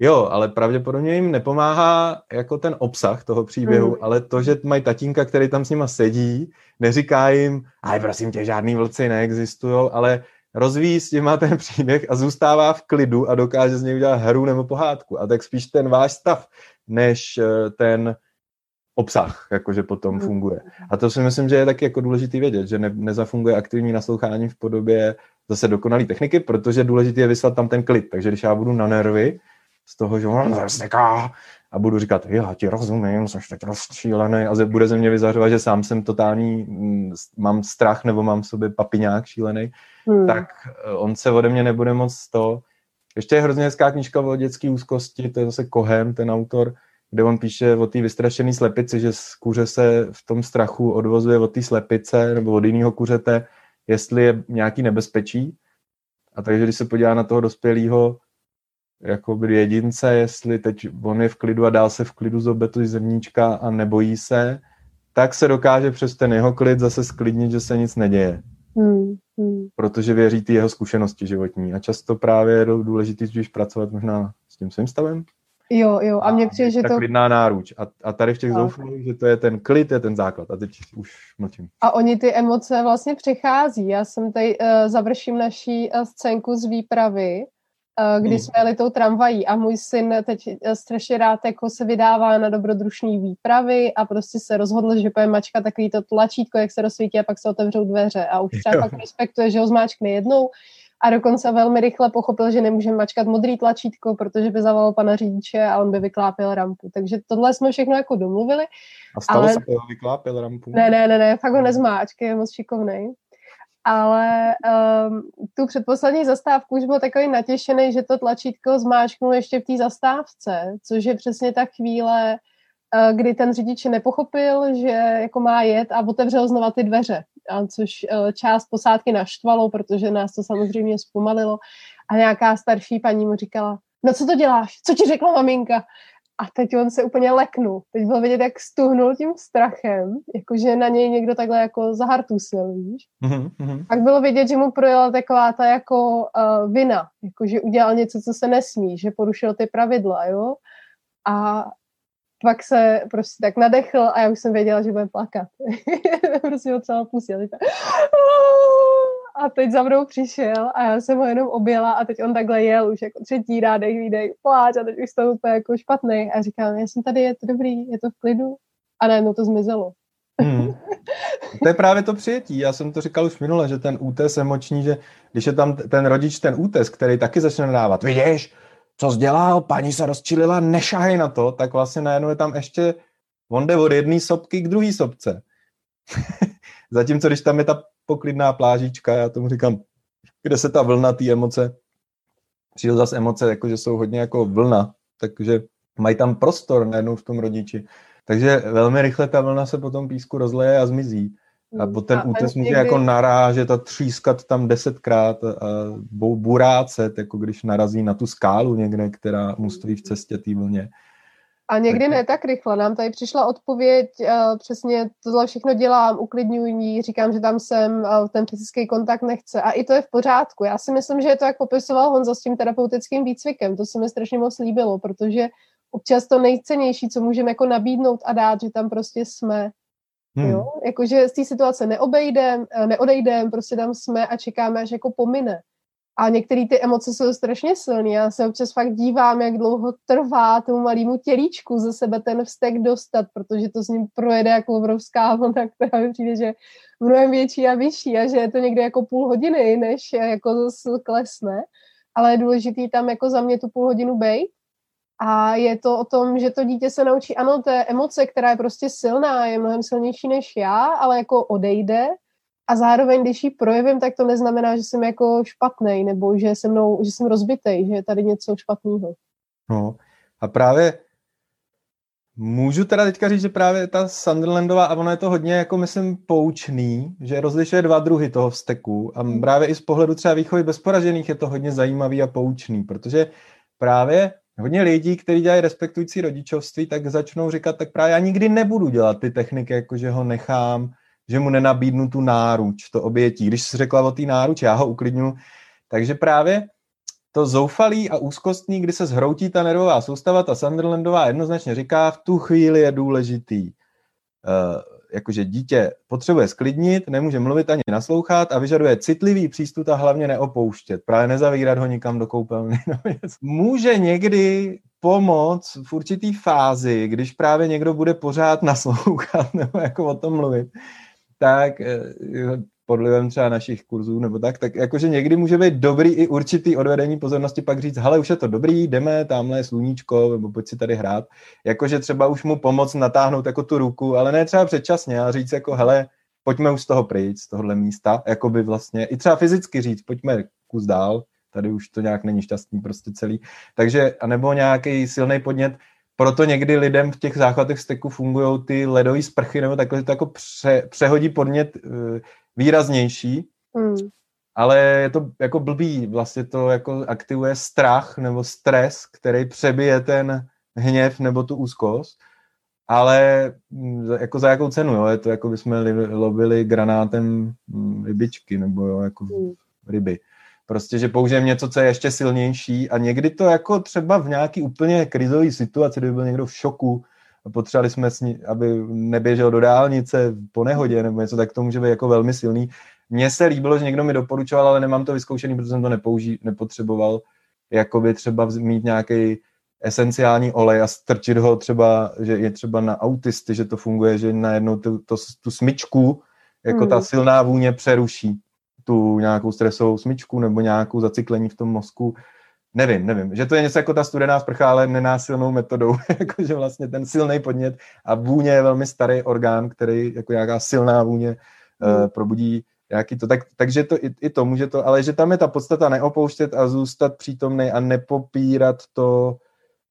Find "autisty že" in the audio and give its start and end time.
393.00-393.64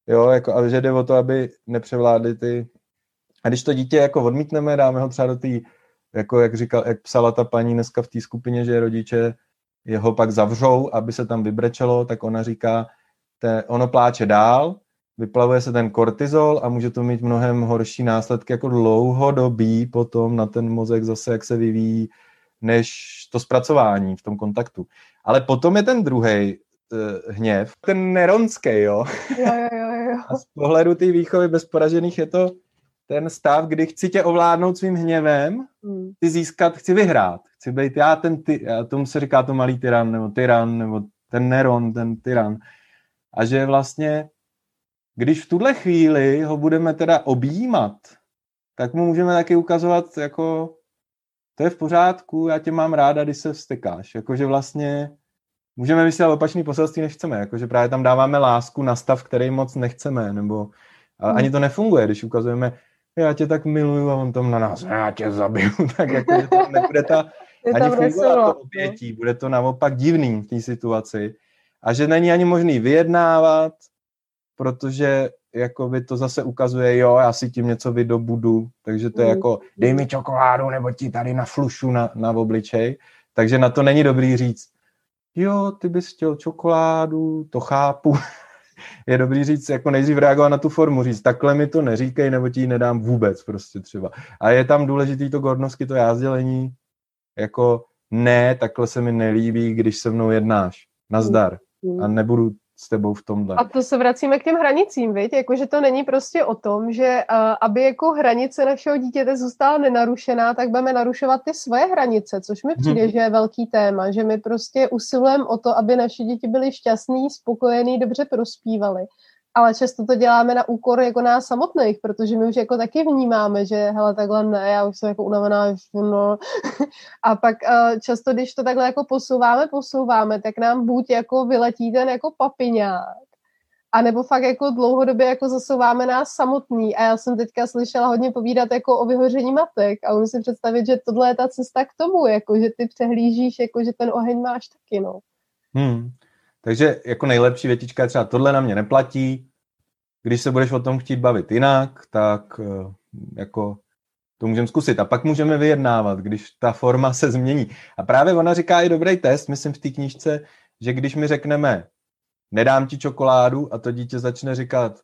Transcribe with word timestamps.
jo, 0.08 0.30
jako, 0.30 0.54
ale 0.54 0.70
že 0.70 0.82
jde 0.82 0.92
o 0.92 1.04
to, 1.04 1.14
aby 1.16 1.50
nepřevládly 1.68 2.36
ty, 2.36 2.68
a 3.44 3.50
když 3.50 3.64
to 3.64 3.74
dítě 3.74 3.98
jako 3.98 4.24
odmítneme, 4.24 4.78
dáme 4.78 5.00
ho 5.02 5.10
třeba 5.10 5.28
do 5.28 5.36
té, 5.36 5.60
jako 6.16 6.40
jak 6.40 6.56
říkal, 6.56 6.84
jak 6.88 7.02
psala 7.02 7.32
ta 7.32 7.44
paní 7.44 7.74
dneska 7.74 8.02
v 8.02 8.08
té 8.08 8.22
skupině, 8.22 8.66
že 8.66 8.80
rodiče 8.80 9.34
jeho 9.86 10.14
pak 10.14 10.32
zavřou, 10.32 10.90
aby 10.94 11.14
se 11.14 11.26
tam 11.26 11.44
vybrečelo, 11.44 12.06
tak 12.06 12.24
ona 12.24 12.44
říká, 12.44 12.88
te, 13.40 13.64
ono 13.64 13.88
pláče 13.88 14.26
dál, 14.26 14.76
vyplavuje 15.18 15.62
se 15.62 15.72
ten 15.72 15.90
kortizol 15.90 16.62
a 16.64 16.70
může 16.70 16.90
to 16.90 17.04
mít 17.04 17.22
mnohem 17.22 17.62
horší 17.62 18.04
následky 18.04 18.54
jako 18.54 18.70
dlouhodobí 18.70 19.86
potom 19.86 20.36
na 20.36 20.46
ten 20.46 20.70
mozek 20.70 21.04
zase, 21.04 21.32
jak 21.32 21.44
se 21.44 21.58
vyvíjí 21.58 22.10
než 22.62 22.92
to 23.32 23.40
zpracování 23.40 24.16
v 24.16 24.22
tom 24.22 24.38
kontaktu. 24.38 24.86
Ale 25.26 25.42
potom 25.42 25.78
je 25.78 25.84
ten 25.84 26.04
druhý 26.04 26.58
uh, 26.92 27.00
eh, 27.00 27.34
hněv, 27.34 27.74
ten 27.86 28.14
neronský, 28.14 28.70
jo? 28.70 29.06
Jo, 29.38 29.54
jo, 29.56 29.70
jo, 29.72 30.12
jo. 30.12 30.18
A 30.30 30.38
z 30.38 30.46
pohledu 30.54 30.96
té 30.96 31.12
výchovy 31.12 31.48
bez 31.48 31.66
poražených 31.66 32.18
je 32.18 32.26
to 32.26 32.52
ten 33.12 33.30
stav, 33.30 33.66
kdy 33.66 33.88
chci 33.88 34.10
tě 34.10 34.24
ovládnout 34.24 34.78
svým 34.78 34.96
hněvem, 34.96 35.68
hmm. 35.84 36.14
chci 36.16 36.30
získat, 36.30 36.78
chci 36.78 36.94
vyhrát. 36.94 37.42
Chci 37.56 37.72
být 37.72 37.98
já 37.98 38.16
ten, 38.16 38.44
ty, 38.44 38.64
já 38.64 38.84
tomu 38.84 39.06
se 39.06 39.20
říká 39.20 39.44
to 39.44 39.54
malý 39.54 39.80
tyran, 39.80 40.12
nebo 40.12 40.30
tyran, 40.30 40.78
nebo 40.78 41.02
ten 41.32 41.50
neron, 41.50 41.94
ten 41.94 42.16
tyran. 42.16 42.58
A 43.34 43.46
že 43.46 43.66
vlastně, 43.66 44.30
když 45.16 45.46
v 45.46 45.50
tuhle 45.50 45.74
chvíli 45.74 46.42
ho 46.42 46.58
budeme 46.58 46.94
teda 46.94 47.20
objímat, 47.20 47.98
tak 48.76 48.94
mu 48.94 49.06
můžeme 49.06 49.34
taky 49.34 49.56
ukazovat 49.56 50.18
jako 50.18 50.76
to 51.56 51.64
je 51.64 51.70
v 51.70 51.78
pořádku, 51.78 52.48
já 52.48 52.60
tě 52.60 52.72
mám 52.72 52.94
ráda, 52.94 53.24
když 53.24 53.38
se 53.38 53.54
vstekáš. 53.54 54.16
Jakože 54.16 54.46
vlastně 54.46 55.12
můžeme 55.76 56.06
vysílat 56.06 56.32
opačný 56.32 56.64
poselství, 56.64 57.02
než 57.02 57.14
chceme. 57.14 57.38
Jakože 57.40 57.68
právě 57.68 57.90
tam 57.90 58.04
dáváme 58.04 58.38
lásku 58.38 58.84
na 58.84 58.96
stav, 58.96 59.24
který 59.24 59.50
moc 59.50 59.76
nechceme, 59.76 60.34
nebo 60.34 60.70
a 61.22 61.32
ani 61.32 61.52
to 61.52 61.60
nefunguje, 61.60 62.06
když 62.06 62.24
ukazujeme, 62.24 62.78
já 63.18 63.34
tě 63.34 63.48
tak 63.48 63.66
miluju 63.66 64.10
a 64.10 64.16
on 64.16 64.32
tam 64.32 64.52
na 64.52 64.60
nás, 64.60 64.82
já 64.82 65.12
tě 65.12 65.32
zabiju, 65.32 65.70
tak 65.98 66.10
jako, 66.10 66.42
že 66.42 66.48
to 66.48 66.72
nebude 66.72 67.04
ta, 67.04 67.30
ani 67.74 67.96
fungovat 67.96 68.54
to 68.54 68.60
obětí, 68.60 69.14
bude 69.14 69.34
to 69.34 69.50
naopak 69.50 69.96
divný 69.96 70.42
v 70.42 70.48
té 70.48 70.62
situaci. 70.62 71.36
A 71.84 71.94
že 71.94 72.08
není 72.08 72.32
ani 72.32 72.46
možný 72.46 72.80
vyjednávat, 72.80 73.74
protože 74.56 75.30
jako 75.56 75.90
by 75.90 76.02
to 76.04 76.18
zase 76.18 76.44
ukazuje, 76.44 76.98
jo, 76.98 77.18
já 77.18 77.34
si 77.34 77.50
tím 77.50 77.68
něco 77.68 77.92
vydobudu, 77.92 78.68
takže 78.84 79.10
to 79.10 79.22
je 79.22 79.28
mm. 79.28 79.30
jako, 79.30 79.60
dej 79.78 79.94
mi 79.94 80.08
čokoládu, 80.08 80.70
nebo 80.70 80.92
ti 80.92 81.10
tady 81.10 81.34
na 81.34 81.46
flušu 81.46 81.92
na, 81.92 82.10
na 82.16 82.32
obličej, 82.32 82.98
takže 83.34 83.58
na 83.58 83.70
to 83.70 83.84
není 83.84 84.04
dobrý 84.04 84.38
říct, 84.38 84.70
jo, 85.36 85.72
ty 85.72 85.90
bys 85.90 86.14
chtěl 86.14 86.36
čokoládu, 86.36 87.44
to 87.50 87.60
chápu, 87.60 88.14
je 89.08 89.18
dobrý 89.18 89.44
říct, 89.44 89.70
jako 89.70 89.92
nejdřív 89.92 90.18
reagovat 90.18 90.50
na 90.50 90.58
tu 90.58 90.70
formu, 90.70 91.04
říct, 91.04 91.22
takhle 91.22 91.54
mi 91.54 91.68
to 91.68 91.82
neříkej, 91.82 92.32
nebo 92.32 92.50
ti 92.50 92.60
ji 92.60 92.68
nedám 92.68 93.00
vůbec 93.00 93.44
prostě 93.44 93.80
třeba. 93.80 94.12
A 94.42 94.50
je 94.50 94.66
tam 94.66 94.86
důležitý 94.86 95.30
to 95.30 95.40
gornovsky, 95.40 95.86
to 95.86 95.96
jázdělení, 95.96 96.70
jako 97.40 97.86
ne, 98.12 98.56
takhle 98.56 98.88
se 98.88 99.02
mi 99.02 99.12
nelíbí, 99.12 99.74
když 99.74 99.98
se 99.98 100.10
mnou 100.10 100.32
jednáš. 100.32 100.78
Nazdar. 101.12 101.58
Mm. 101.82 102.04
A 102.04 102.08
nebudu 102.08 102.52
s 102.84 102.90
tebou 102.90 103.14
v 103.14 103.24
tomhle. 103.24 103.56
A 103.56 103.64
to 103.64 103.84
se 103.84 103.98
vracíme 103.98 104.40
k 104.40 104.44
těm 104.44 104.56
hranicím, 104.56 105.14
viď? 105.14 105.34
Jako, 105.34 105.56
že 105.56 105.68
to 105.68 105.82
není 105.82 106.04
prostě 106.04 106.46
o 106.46 106.56
tom, 106.56 106.92
že 106.92 107.24
uh, 107.32 107.38
aby 107.62 107.84
jako 107.84 108.12
hranice 108.12 108.66
našeho 108.66 108.98
dítěte 108.98 109.38
zůstala 109.38 109.78
nenarušená, 109.78 110.54
tak 110.54 110.70
budeme 110.70 110.94
narušovat 110.94 111.42
ty 111.46 111.54
svoje 111.54 111.86
hranice, 111.86 112.42
což 112.42 112.64
mi 112.64 112.76
přijde, 112.76 113.02
hmm. 113.02 113.12
že 113.12 113.18
je 113.20 113.30
velký 113.30 113.66
téma, 113.66 114.12
že 114.12 114.24
my 114.24 114.38
prostě 114.38 114.90
usilujeme 114.90 115.44
o 115.44 115.58
to, 115.58 115.78
aby 115.78 115.96
naše 115.96 116.24
děti 116.24 116.48
byly 116.48 116.72
šťastný, 116.72 117.30
spokojený, 117.30 118.00
dobře 118.00 118.26
prospívali 118.26 119.06
ale 119.54 119.76
často 119.76 120.06
to 120.06 120.16
děláme 120.16 120.56
na 120.56 120.70
úkor 120.70 121.00
jako 121.00 121.22
nás 121.22 121.46
samotných, 121.46 121.98
protože 122.02 122.38
my 122.38 122.46
už 122.46 122.56
jako 122.56 122.78
taky 122.78 123.04
vnímáme, 123.04 123.66
že 123.66 123.76
hele, 123.76 124.16
takhle 124.16 124.44
ne, 124.44 124.70
já 124.70 124.86
už 124.86 124.98
jsem 124.98 125.10
jako 125.10 125.24
unavená, 125.24 125.76
no. 125.94 126.38
a 127.24 127.36
pak 127.36 127.56
uh, 127.70 128.00
často, 128.00 128.34
když 128.34 128.54
to 128.54 128.64
takhle 128.64 128.86
jako 128.86 129.04
posouváme, 129.04 129.68
posouváme, 129.68 130.42
tak 130.42 130.58
nám 130.58 130.86
buď 130.86 131.10
jako 131.10 131.46
vyletí 131.46 131.92
ten 131.92 132.10
jako 132.10 132.34
papiňák, 132.38 133.18
a 133.92 134.02
nebo 134.02 134.24
fakt 134.24 134.44
jako 134.44 134.70
dlouhodobě 134.70 135.28
jako 135.28 135.50
zasouváme 135.50 136.06
nás 136.06 136.32
samotný. 136.32 136.96
A 136.96 137.04
já 137.04 137.18
jsem 137.18 137.38
teďka 137.38 137.68
slyšela 137.68 138.08
hodně 138.08 138.32
povídat 138.32 138.72
jako 138.72 139.00
o 139.00 139.06
vyhoření 139.06 139.52
matek 139.52 140.00
a 140.04 140.14
umím 140.14 140.28
si 140.28 140.42
představit, 140.42 140.86
že 140.86 140.98
tohle 141.06 141.28
je 141.28 141.36
ta 141.36 141.48
cesta 141.48 141.86
k 141.86 141.90
tomu, 141.98 142.28
jako 142.28 142.60
že 142.60 142.70
ty 142.78 142.88
přehlížíš, 142.88 143.60
jako 143.60 143.84
že 143.84 143.92
ten 143.94 144.12
oheň 144.14 144.42
máš 144.42 144.68
taky, 144.68 145.00
no. 145.00 145.20
Hmm. 145.74 146.10
Takže 146.62 147.02
jako 147.06 147.26
nejlepší 147.26 147.68
větička 147.68 148.04
je 148.04 148.10
třeba 148.10 148.24
tohle 148.24 148.54
na 148.54 148.62
mě 148.62 148.76
neplatí, 148.76 149.52
když 150.24 150.42
se 150.42 150.52
budeš 150.52 150.72
o 150.72 150.80
tom 150.80 151.00
chtít 151.00 151.20
bavit 151.20 151.52
jinak, 151.52 152.06
tak 152.10 152.60
eh, 152.60 152.94
jako 153.36 153.78
to 154.38 154.48
můžeme 154.48 154.68
zkusit. 154.68 155.00
A 155.00 155.06
pak 155.06 155.24
můžeme 155.24 155.58
vyjednávat, 155.58 156.20
když 156.20 156.52
ta 156.60 156.72
forma 156.72 157.14
se 157.14 157.32
změní. 157.32 157.70
A 157.98 158.04
právě 158.04 158.34
ona 158.34 158.54
říká 158.54 158.82
i 158.82 158.90
dobrý 158.90 159.18
test, 159.18 159.50
myslím 159.50 159.74
v 159.74 159.78
té 159.78 159.90
knížce, 159.90 160.46
že 160.82 160.94
když 160.94 161.16
mi 161.16 161.28
řekneme, 161.28 161.88
nedám 162.52 162.88
ti 162.88 162.98
čokoládu 162.98 163.74
a 163.74 163.78
to 163.78 163.92
dítě 163.92 164.20
začne 164.20 164.56
říkat, 164.56 165.00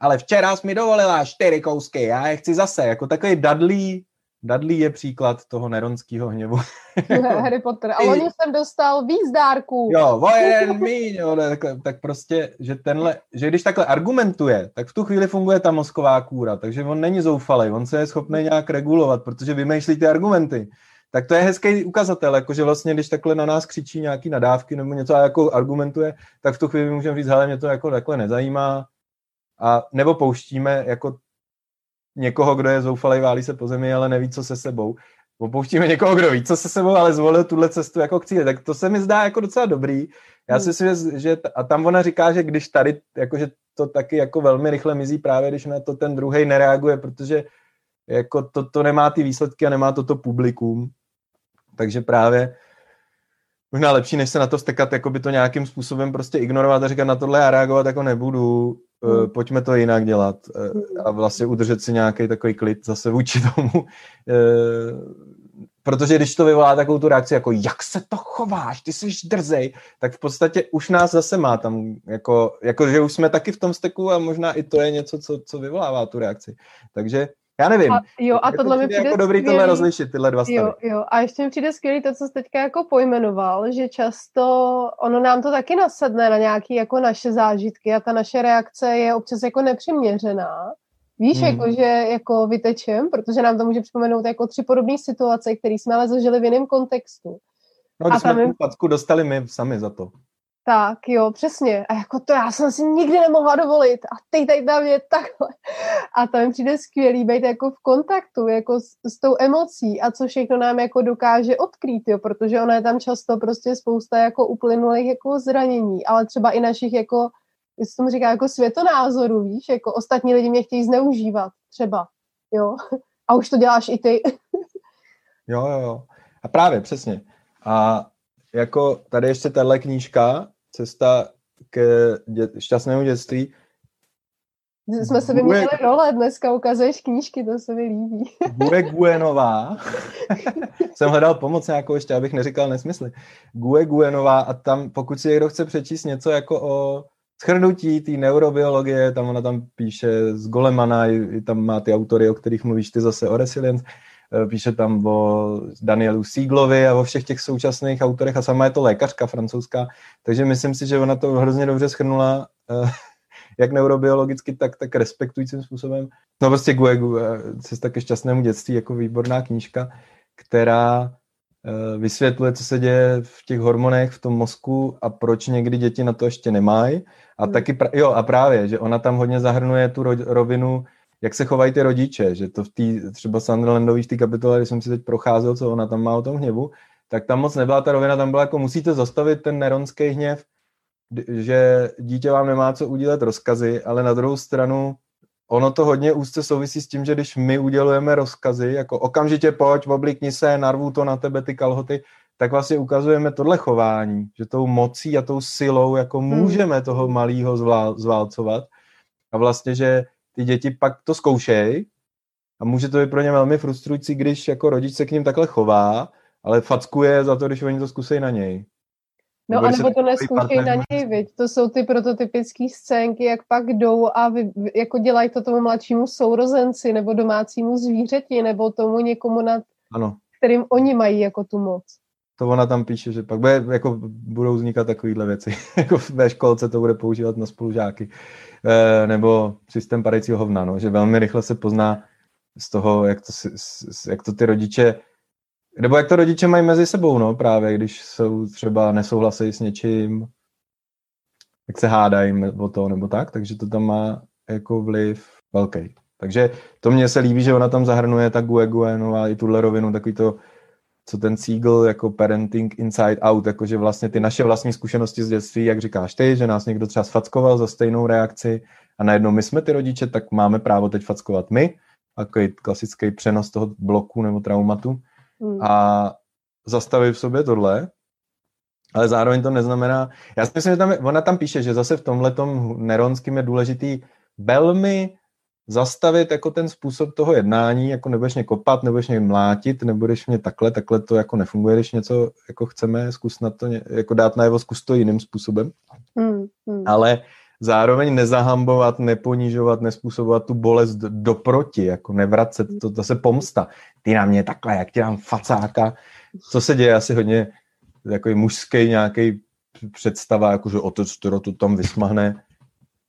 ale 0.00 0.18
včera 0.18 0.56
jsi 0.56 0.66
mi 0.66 0.74
dovolila 0.74 1.24
čtyři 1.24 1.60
kousky, 1.60 2.02
já 2.02 2.28
je 2.28 2.36
chci 2.36 2.54
zase, 2.54 2.86
jako 2.86 3.06
takový 3.06 3.36
Dudley 3.36 4.04
Dudley 4.42 4.78
je 4.78 4.90
příklad 4.90 5.44
toho 5.44 5.68
neronského 5.68 6.28
hněvu. 6.28 6.58
Harry 7.40 7.60
Potter. 7.60 7.90
A 7.90 7.98
oni 7.98 8.20
jsem 8.20 8.52
dostal 8.52 9.06
víc 9.06 9.30
dárků. 9.34 9.90
Jo, 9.92 10.18
vojen 10.18 10.82
míň, 10.82 11.14
jo, 11.14 11.36
tak, 11.36 11.58
tak 11.84 12.00
prostě, 12.00 12.54
že 12.60 12.74
tenhle, 12.74 13.20
že 13.34 13.48
když 13.48 13.62
takhle 13.62 13.86
argumentuje, 13.86 14.70
tak 14.74 14.88
v 14.88 14.92
tu 14.92 15.04
chvíli 15.04 15.26
funguje 15.26 15.60
ta 15.60 15.70
mozková 15.70 16.20
kůra, 16.20 16.56
takže 16.56 16.84
on 16.84 17.00
není 17.00 17.20
zoufalý, 17.20 17.70
on 17.70 17.86
se 17.86 17.98
je 17.98 18.06
schopný 18.06 18.42
nějak 18.42 18.70
regulovat, 18.70 19.24
protože 19.24 19.54
vymýšlí 19.54 19.96
ty 19.96 20.06
argumenty. 20.06 20.68
Tak 21.10 21.26
to 21.26 21.34
je 21.34 21.42
hezký 21.42 21.84
ukazatel, 21.84 22.34
jakože 22.34 22.64
vlastně, 22.64 22.94
když 22.94 23.08
takhle 23.08 23.34
na 23.34 23.46
nás 23.46 23.66
křičí 23.66 24.00
nějaký 24.00 24.30
nadávky 24.30 24.76
nebo 24.76 24.94
něco 24.94 25.14
a 25.14 25.22
jako 25.22 25.50
argumentuje, 25.50 26.14
tak 26.42 26.54
v 26.54 26.58
tu 26.58 26.68
chvíli 26.68 26.90
můžeme 26.90 27.16
říct, 27.16 27.26
hele, 27.26 27.46
mě 27.46 27.58
to 27.58 27.66
jako 27.66 27.90
takhle 27.90 28.16
nezajímá, 28.16 28.86
a 29.60 29.82
nebo 29.92 30.14
pouštíme 30.14 30.84
jako 30.86 31.16
někoho, 32.16 32.54
kdo 32.54 32.68
je 32.68 32.82
zoufalý, 32.82 33.20
válí 33.20 33.42
se 33.42 33.54
po 33.54 33.68
zemi, 33.68 33.94
ale 33.94 34.08
neví, 34.08 34.28
co 34.28 34.44
se 34.44 34.56
sebou. 34.56 34.94
Opouštíme 35.38 35.88
někoho, 35.88 36.14
kdo 36.14 36.30
ví, 36.30 36.44
co 36.44 36.56
se 36.56 36.68
sebou, 36.68 36.96
ale 36.96 37.12
zvolil 37.12 37.44
tuhle 37.44 37.68
cestu 37.68 38.00
jako 38.00 38.20
k 38.20 38.26
cíli. 38.26 38.44
Tak 38.44 38.60
to 38.60 38.74
se 38.74 38.88
mi 38.88 39.00
zdá 39.00 39.24
jako 39.24 39.40
docela 39.40 39.66
dobrý. 39.66 40.08
Já 40.50 40.60
si 40.60 40.84
hmm. 40.84 40.90
myslím, 40.90 41.18
že, 41.18 41.36
a 41.56 41.62
tam 41.62 41.86
ona 41.86 42.02
říká, 42.02 42.32
že 42.32 42.42
když 42.42 42.68
tady, 42.68 43.00
jakože 43.16 43.50
to 43.74 43.86
taky 43.86 44.16
jako 44.16 44.40
velmi 44.40 44.70
rychle 44.70 44.94
mizí 44.94 45.18
právě, 45.18 45.50
když 45.50 45.66
na 45.66 45.80
to 45.80 45.94
ten 45.94 46.16
druhý 46.16 46.44
nereaguje, 46.44 46.96
protože 46.96 47.44
jako 48.08 48.42
to, 48.42 48.64
to 48.64 48.82
nemá 48.82 49.10
ty 49.10 49.22
výsledky 49.22 49.66
a 49.66 49.70
nemá 49.70 49.92
toto 49.92 50.16
publikum. 50.16 50.90
Takže 51.76 52.00
právě 52.00 52.56
možná 53.72 53.92
lepší, 53.92 54.16
než 54.16 54.30
se 54.30 54.38
na 54.38 54.46
to 54.46 54.58
vstekat, 54.58 54.92
jako 54.92 55.10
by 55.10 55.20
to 55.20 55.30
nějakým 55.30 55.66
způsobem 55.66 56.12
prostě 56.12 56.38
ignorovat 56.38 56.82
a 56.82 56.88
říkat 56.88 57.04
na 57.04 57.16
tohle 57.16 57.44
a 57.44 57.50
reagovat 57.50 57.86
jako 57.86 58.02
nebudu, 58.02 58.76
hmm. 59.02 59.30
pojďme 59.30 59.62
to 59.62 59.74
jinak 59.74 60.04
dělat 60.04 60.36
eh, 60.56 60.68
hmm. 60.68 60.82
a 61.04 61.10
vlastně 61.10 61.46
udržet 61.46 61.82
si 61.82 61.92
nějaký 61.92 62.28
takový 62.28 62.54
klid 62.54 62.86
zase 62.86 63.10
vůči 63.10 63.40
tomu. 63.54 63.86
Eh, 64.28 64.92
protože 65.82 66.16
když 66.16 66.34
to 66.34 66.44
vyvolá 66.44 66.76
takovou 66.76 66.98
tu 66.98 67.08
reakci, 67.08 67.34
jako 67.34 67.52
jak 67.52 67.82
se 67.82 68.02
to 68.08 68.16
chováš, 68.16 68.80
ty 68.80 68.92
jsi 68.92 69.08
drzej, 69.24 69.74
tak 70.00 70.14
v 70.14 70.18
podstatě 70.18 70.64
už 70.72 70.88
nás 70.88 71.10
zase 71.10 71.36
má 71.36 71.56
tam, 71.56 71.96
jako, 72.06 72.58
jako 72.62 72.88
že 72.88 73.00
už 73.00 73.12
jsme 73.12 73.28
taky 73.28 73.52
v 73.52 73.58
tom 73.58 73.74
steku 73.74 74.10
a 74.10 74.18
možná 74.18 74.52
i 74.52 74.62
to 74.62 74.80
je 74.80 74.90
něco, 74.90 75.18
co, 75.18 75.42
co 75.46 75.58
vyvolává 75.58 76.06
tu 76.06 76.18
reakci. 76.18 76.54
Takže 76.94 77.28
já 77.62 77.68
nevím. 77.68 77.92
A, 77.92 78.00
jo, 78.20 78.38
a 78.42 78.52
tohle 78.52 78.76
mi 78.76 78.88
přijde 78.88 79.04
jako 79.04 79.16
dobrý 79.16 79.38
skvělý. 79.38 79.56
tohle 79.56 79.66
rozlišit, 79.66 80.12
tyhle 80.12 80.30
dva 80.30 80.44
stavy. 80.44 80.56
Jo, 80.56 80.74
jo, 80.82 81.04
a 81.08 81.20
ještě 81.20 81.42
mi 81.42 81.50
přijde 81.50 81.72
skvělý 81.72 82.02
to, 82.02 82.14
co 82.14 82.26
jsi 82.26 82.32
teďka 82.32 82.60
jako 82.60 82.84
pojmenoval, 82.84 83.72
že 83.72 83.88
často 83.88 84.44
ono 84.98 85.20
nám 85.20 85.42
to 85.42 85.50
taky 85.50 85.76
nasedne 85.76 86.30
na 86.30 86.38
nějaké 86.38 86.74
jako 86.74 87.00
naše 87.00 87.32
zážitky 87.32 87.94
a 87.94 88.00
ta 88.00 88.12
naše 88.12 88.42
reakce 88.42 88.96
je 88.96 89.14
občas 89.14 89.42
jako 89.42 89.62
nepřiměřená. 89.62 90.72
Víš, 91.18 91.38
hmm. 91.38 91.46
jako, 91.46 91.72
že 91.72 92.06
jako 92.10 92.46
vytečem, 92.46 93.10
protože 93.10 93.42
nám 93.42 93.58
to 93.58 93.64
může 93.64 93.80
připomenout 93.80 94.26
jako 94.26 94.46
tři 94.46 94.62
podobné 94.62 94.98
situace, 94.98 95.56
které 95.56 95.74
jsme 95.74 95.94
ale 95.94 96.08
zažili 96.08 96.40
v 96.40 96.44
jiném 96.44 96.66
kontextu. 96.66 97.38
No, 98.00 98.12
a 98.12 98.20
jsme 98.20 98.34
tu 98.34 98.40
je... 98.40 98.88
dostali 98.88 99.24
my 99.24 99.42
sami 99.46 99.78
za 99.78 99.90
to. 99.90 100.08
Tak, 100.64 100.98
jo, 101.08 101.30
přesně. 101.30 101.86
A 101.86 101.94
jako 101.94 102.20
to 102.20 102.32
já 102.32 102.52
jsem 102.52 102.72
si 102.72 102.82
nikdy 102.82 103.20
nemohla 103.20 103.56
dovolit. 103.56 104.04
A 104.04 104.16
teď 104.30 104.46
tady 104.46 104.64
tam 104.64 104.86
je 104.86 105.00
takhle. 105.10 105.48
A 106.16 106.26
to 106.26 106.38
mi 106.38 106.52
přijde 106.52 106.78
skvělý 106.78 107.24
být 107.24 107.42
jako 107.42 107.70
v 107.70 107.82
kontaktu, 107.82 108.48
jako 108.48 108.80
s, 108.80 108.86
s 109.04 109.20
tou 109.20 109.36
emocí 109.40 110.00
a 110.00 110.10
co 110.10 110.26
všechno 110.26 110.56
nám 110.56 110.78
jako 110.78 111.02
dokáže 111.02 111.56
odkrýt, 111.56 112.02
jo, 112.06 112.18
protože 112.18 112.62
ona 112.62 112.74
je 112.74 112.82
tam 112.82 113.00
často 113.00 113.36
prostě 113.36 113.76
spousta 113.76 114.18
jako 114.18 114.46
uplynulých 114.46 115.06
jako 115.06 115.38
zranění, 115.38 116.06
ale 116.06 116.26
třeba 116.26 116.50
i 116.50 116.60
našich 116.60 116.92
jako, 116.92 117.28
jestli 117.78 117.96
tomu 117.96 118.10
říká, 118.10 118.30
jako 118.30 118.48
světonázorů, 118.48 119.42
víš, 119.42 119.68
jako 119.68 119.92
ostatní 119.92 120.34
lidi 120.34 120.50
mě 120.50 120.62
chtějí 120.62 120.84
zneužívat, 120.84 121.52
třeba, 121.72 122.06
jo. 122.52 122.76
A 123.28 123.34
už 123.34 123.48
to 123.48 123.56
děláš 123.56 123.88
i 123.88 123.98
ty. 123.98 124.22
jo, 125.46 125.66
jo, 125.66 125.80
jo. 125.80 126.02
A 126.42 126.48
právě, 126.48 126.80
přesně. 126.80 127.20
A 127.64 128.06
jako 128.54 129.00
tady 129.10 129.28
ještě 129.28 129.50
tahle 129.50 129.78
knížka, 129.78 130.48
Cesta 130.72 131.28
k 131.70 131.80
dě, 132.26 132.48
šťastnému 132.58 133.04
dětství. 133.04 133.52
Jsme 134.86 135.20
se 135.20 135.34
vyměnili 135.34 135.68
role, 135.82 136.12
dneska 136.12 136.52
ukazuješ 136.52 137.00
knížky, 137.00 137.44
to 137.44 137.58
se 137.58 137.74
mi 137.74 137.82
líbí. 137.82 138.24
Gue 138.56 138.82
Guenová. 138.92 139.76
Jsem 140.94 141.10
hledal 141.10 141.34
pomoc 141.34 141.66
nějakou 141.66 141.94
ještě, 141.94 142.14
abych 142.14 142.32
neříkal 142.32 142.68
nesmysly. 142.68 143.12
Gue 143.52 143.86
Guenová 143.86 144.40
a 144.40 144.52
tam, 144.52 144.90
pokud 144.90 145.20
si 145.20 145.28
někdo 145.28 145.48
chce 145.48 145.64
přečíst 145.64 146.04
něco 146.04 146.30
jako 146.30 146.62
o 146.62 147.04
schrnutí 147.42 148.00
té 148.00 148.10
neurobiologie, 148.10 149.12
tam 149.12 149.28
ona 149.28 149.42
tam 149.42 149.66
píše 149.74 150.36
z 150.36 150.48
Golemana, 150.48 151.06
i, 151.06 151.40
tam 151.40 151.64
má 151.64 151.80
ty 151.80 151.94
autory, 151.94 152.30
o 152.30 152.34
kterých 152.34 152.64
mluvíš 152.64 152.90
ty 152.90 153.00
zase 153.00 153.28
o 153.28 153.36
resilience, 153.36 153.84
píše 154.48 154.72
tam 154.72 155.06
o 155.06 155.60
Danielu 155.82 156.24
Sieglovi 156.24 156.86
a 156.86 156.94
o 156.94 157.04
všech 157.04 157.24
těch 157.24 157.40
současných 157.40 158.00
autorech 158.00 158.36
a 158.36 158.42
sama 158.42 158.64
je 158.64 158.70
to 158.70 158.82
lékařka 158.82 159.26
francouzská, 159.26 159.88
takže 160.22 160.44
myslím 160.44 160.74
si, 160.74 160.86
že 160.86 160.98
ona 160.98 161.16
to 161.16 161.32
hrozně 161.32 161.66
dobře 161.66 161.88
schrnula 161.88 162.48
eh, 162.70 162.90
jak 163.58 163.72
neurobiologicky, 163.72 164.52
tak, 164.56 164.76
tak 164.76 164.94
respektujícím 164.94 165.62
způsobem. 165.62 166.08
No 166.42 166.48
prostě 166.48 166.74
Gue, 166.74 166.96
Gue 166.96 167.22
cesta 167.60 167.90
ke 167.90 168.00
šťastnému 168.00 168.42
dětství 168.42 168.74
jako 168.74 168.94
výborná 168.94 169.42
knížka, 169.42 169.88
která 170.36 171.14
eh, 171.66 171.98
vysvětluje, 171.98 172.52
co 172.52 172.64
se 172.64 172.78
děje 172.78 173.20
v 173.22 173.44
těch 173.46 173.60
hormonech 173.60 174.10
v 174.10 174.20
tom 174.20 174.32
mozku 174.32 174.98
a 175.02 175.10
proč 175.10 175.46
někdy 175.46 175.78
děti 175.78 176.04
na 176.04 176.12
to 176.12 176.24
ještě 176.24 176.50
nemají. 176.50 177.04
A 177.38 177.44
hmm. 177.44 177.52
taky, 177.52 177.78
jo, 177.92 178.10
a 178.10 178.22
právě, 178.22 178.68
že 178.68 178.78
ona 178.78 178.98
tam 178.98 179.16
hodně 179.16 179.40
zahrnuje 179.40 179.88
tu 179.88 180.02
rovinu 180.24 180.84
jak 181.22 181.34
se 181.34 181.44
chovají 181.44 181.72
ty 181.72 181.82
rodiče, 181.82 182.34
že 182.34 182.48
to 182.48 182.64
v 182.64 182.68
té 182.68 183.10
třeba 183.12 183.40
Sunderlandový 183.40 184.02
v 184.02 184.06
té 184.06 184.16
kapitole, 184.16 184.58
když 184.58 184.68
jsem 184.68 184.82
si 184.82 184.88
teď 184.88 185.04
procházel, 185.04 185.56
co 185.56 185.72
ona 185.72 185.86
tam 185.86 186.02
má 186.02 186.16
o 186.16 186.22
tom 186.22 186.36
hněvu, 186.36 186.70
tak 187.08 187.26
tam 187.26 187.40
moc 187.40 187.54
nebyla 187.54 187.80
ta 187.80 187.92
rovina, 187.92 188.16
tam 188.16 188.30
byla 188.30 188.42
jako 188.42 188.58
musíte 188.58 188.94
zastavit 188.94 189.42
ten 189.42 189.58
neronský 189.58 190.08
hněv, 190.08 190.44
že 191.28 191.90
dítě 191.98 192.30
vám 192.30 192.46
nemá 192.46 192.72
co 192.72 192.88
udělat 192.88 193.22
rozkazy, 193.22 193.82
ale 193.84 194.02
na 194.02 194.14
druhou 194.14 194.36
stranu 194.36 194.96
ono 195.50 195.70
to 195.70 195.84
hodně 195.84 196.12
úzce 196.12 196.42
souvisí 196.42 196.80
s 196.80 196.88
tím, 196.88 197.04
že 197.04 197.14
když 197.14 197.36
my 197.36 197.58
udělujeme 197.58 198.14
rozkazy, 198.14 198.72
jako 198.72 198.98
okamžitě 198.98 199.52
pojď, 199.52 199.86
oblikni 199.86 200.32
se, 200.32 200.58
narvu 200.58 200.90
to 200.90 201.04
na 201.04 201.16
tebe 201.16 201.42
ty 201.42 201.54
kalhoty, 201.54 202.02
tak 202.36 202.50
vlastně 202.50 202.78
ukazujeme 202.78 203.32
tohle 203.32 203.56
chování, 203.56 204.26
že 204.38 204.46
tou 204.46 204.66
mocí 204.66 205.18
a 205.18 205.22
tou 205.22 205.40
silou 205.40 205.96
jako 205.96 206.18
hmm. 206.18 206.28
můžeme 206.28 206.82
toho 206.82 207.08
malého 207.08 207.56
zválcovat 207.96 208.64
a 209.32 209.38
vlastně, 209.38 209.74
že 209.74 210.04
ty 210.32 210.44
děti 210.44 210.70
pak 210.70 210.92
to 211.04 211.14
zkoušejí 211.14 211.86
a 212.60 212.64
může 212.64 212.88
to 212.88 212.98
být 212.98 213.10
pro 213.10 213.20
ně 213.20 213.32
velmi 213.32 213.58
frustrující, 213.58 214.14
když 214.14 214.48
jako 214.48 214.70
rodič 214.70 214.94
se 214.94 215.06
k 215.06 215.10
ním 215.10 215.24
takhle 215.24 215.46
chová, 215.46 216.08
ale 216.42 216.60
fackuje 216.60 217.24
za 217.24 217.36
to, 217.36 217.46
když 217.46 217.62
oni 217.62 217.78
to 217.78 217.88
zkusí 217.88 218.20
na 218.20 218.30
něj. 218.30 218.64
No 219.48 219.60
nebo 219.60 219.66
a 219.66 219.70
nebo 219.70 219.90
to 219.94 220.02
neskoušej 220.02 220.56
na 220.56 220.74
něj, 220.90 221.06
viď? 221.06 221.34
To 221.36 221.48
jsou 221.48 221.68
ty 221.68 221.82
prototypické 221.82 222.68
scénky, 222.68 223.24
jak 223.24 223.40
pak 223.48 223.66
jdou 223.66 224.08
a 224.14 224.28
vy, 224.28 224.52
jako 224.74 224.98
dělají 224.98 225.30
to 225.30 225.42
tomu 225.42 225.60
mladšímu 225.60 226.06
sourozenci 226.06 226.92
nebo 226.92 227.12
domácímu 227.12 227.78
zvířeti 227.78 228.42
nebo 228.42 228.72
tomu 228.72 229.00
někomu, 229.00 229.42
nad 229.42 229.62
ano. 229.92 230.16
kterým 230.38 230.64
oni 230.68 230.94
mají 230.94 231.20
jako 231.20 231.44
tu 231.44 231.58
moc. 231.58 231.82
To 232.38 232.48
ona 232.48 232.66
tam 232.66 232.84
píše, 232.84 233.12
že 233.12 233.22
pak 233.22 233.40
bude, 233.40 233.64
jako 233.72 233.98
budou 234.08 234.54
vznikat 234.54 234.86
takovéhle 234.86 235.26
věci. 235.26 235.56
jako 235.76 235.98
ve 236.14 236.30
školce 236.30 236.68
to 236.68 236.80
bude 236.80 236.94
používat 236.94 237.36
na 237.36 237.46
spolužáky. 237.46 238.10
Eh, 238.64 239.06
nebo 239.06 239.56
systém 239.70 240.02
padajícího 240.02 240.38
hovna, 240.38 240.64
no, 240.64 240.78
že 240.78 240.90
velmi 240.90 241.18
rychle 241.18 241.42
se 241.42 241.54
pozná 241.54 242.04
z 242.58 242.70
toho, 242.70 243.04
jak 243.04 243.20
to, 243.20 243.48
jak 244.10 244.22
to 244.22 244.32
ty 244.32 244.46
rodiče, 244.46 244.94
nebo 245.80 245.96
jak 245.96 246.08
to 246.08 246.16
rodiče 246.16 246.48
mají 246.48 246.64
mezi 246.64 246.86
sebou, 246.86 247.18
no, 247.18 247.34
právě, 247.34 247.74
když 247.74 248.02
jsou 248.02 248.46
třeba 248.46 248.92
nesouhlasí 248.92 249.52
s 249.52 249.60
něčím, 249.60 250.26
jak 251.68 251.78
se 251.78 251.88
hádají 251.88 252.34
o 252.58 252.68
to 252.68 252.88
nebo 252.88 253.08
tak, 253.08 253.30
takže 253.30 253.56
to 253.56 253.68
tam 253.68 253.82
má 253.82 254.22
jako 254.50 254.82
vliv 254.82 255.26
velký. 255.52 255.94
Takže 256.18 256.50
to 256.80 256.90
mně 256.90 257.08
se 257.08 257.20
líbí, 257.20 257.42
že 257.42 257.54
ona 257.54 257.68
tam 257.68 257.86
zahrnuje 257.86 258.30
ta 258.30 258.40
Gue 258.40 258.66
Guenová 258.66 259.28
i 259.28 259.36
tuhle 259.36 259.60
rovinu, 259.60 259.92
takový 259.92 260.14
to 260.14 260.36
co 261.04 261.18
ten 261.18 261.36
Siegel 261.36 261.84
jako 261.84 262.10
parenting 262.10 262.78
inside 262.78 263.20
out, 263.20 263.46
jakože 263.46 263.76
vlastně 263.76 264.08
ty 264.08 264.20
naše 264.20 264.44
vlastní 264.44 264.72
zkušenosti 264.72 265.22
z 265.22 265.28
dětství, 265.28 265.64
jak 265.64 265.80
říkáš 265.80 266.14
ty, 266.14 266.36
že 266.36 266.46
nás 266.46 266.66
někdo 266.66 266.86
třeba 266.86 267.04
sfackoval 267.04 267.58
za 267.58 267.66
stejnou 267.66 268.06
reakci 268.06 268.62
a 268.98 269.04
najednou 269.04 269.30
my 269.30 269.42
jsme 269.42 269.62
ty 269.62 269.72
rodiče, 269.72 270.06
tak 270.06 270.32
máme 270.32 270.58
právo 270.58 270.88
teď 270.88 271.04
fackovat 271.04 271.50
my, 271.50 271.74
takový 272.16 272.52
klasický 272.52 273.10
přenos 273.10 273.50
toho 273.50 273.74
bloku 273.78 274.22
nebo 274.22 274.40
traumatu 274.40 275.00
hmm. 275.40 275.62
a 275.62 276.14
zastavit 276.66 277.12
v 277.12 277.18
sobě 277.18 277.42
tohle, 277.42 277.88
ale 278.94 279.08
zároveň 279.08 279.42
to 279.42 279.50
neznamená, 279.50 280.10
já 280.36 280.46
si 280.46 280.52
myslím, 280.54 280.72
že 280.72 280.76
tam, 280.76 280.92
ona 281.02 281.20
tam 281.20 281.38
píše, 281.38 281.62
že 281.62 281.74
zase 281.74 281.96
v 281.96 282.04
tomhle 282.04 282.34
neronským 282.76 283.36
je 283.36 283.42
důležitý 283.42 284.00
velmi 284.38 285.14
zastavit 285.66 286.30
jako 286.30 286.50
ten 286.50 286.68
způsob 286.68 287.14
toho 287.14 287.32
jednání, 287.32 287.90
jako 287.90 288.08
nebudeš 288.08 288.34
mě 288.34 288.44
kopat, 288.44 288.82
nebudeš 288.82 289.08
mě 289.08 289.20
mlátit, 289.20 289.82
nebudeš 289.82 290.26
mě 290.26 290.38
takhle, 290.38 290.70
takhle 290.70 291.00
to 291.00 291.16
jako 291.16 291.36
nefunguje, 291.36 291.76
když 291.76 291.92
něco 291.92 292.30
jako 292.48 292.66
chceme, 292.66 293.12
zkus 293.12 293.40
na 293.40 293.50
to, 293.50 293.66
jako 293.90 294.14
dát 294.14 294.36
najevo, 294.36 294.58
zkus 294.58 294.84
to 294.84 294.94
jiným 294.94 295.20
způsobem. 295.20 295.70
Hmm, 296.16 296.46
hmm. 296.68 296.82
Ale 296.86 297.22
zároveň 297.60 298.14
nezahambovat, 298.14 298.98
neponížovat, 298.98 299.80
nespůsobovat 299.80 300.46
tu 300.46 300.54
bolest 300.54 300.96
doproti, 300.96 301.84
jako 301.84 302.12
nevracet, 302.12 302.68
to 302.80 302.88
zase 302.88 303.14
pomsta. 303.14 303.68
Ty 304.02 304.14
na 304.14 304.24
mě 304.24 304.42
takhle, 304.42 304.76
jak 304.76 304.90
ti 304.90 305.00
dám 305.00 305.16
facáka. 305.16 305.94
Co 306.50 306.60
se 306.60 306.74
děje 306.74 306.94
asi 306.94 307.14
hodně 307.14 307.46
jako 308.04 308.28
mužský 308.28 308.88
nějaký 308.88 309.40
představa, 309.92 310.52
jako 310.52 310.70
že 310.70 310.78
otec, 310.78 311.18
to 311.18 311.52
tam 311.52 311.76
vysmahne, 311.76 312.42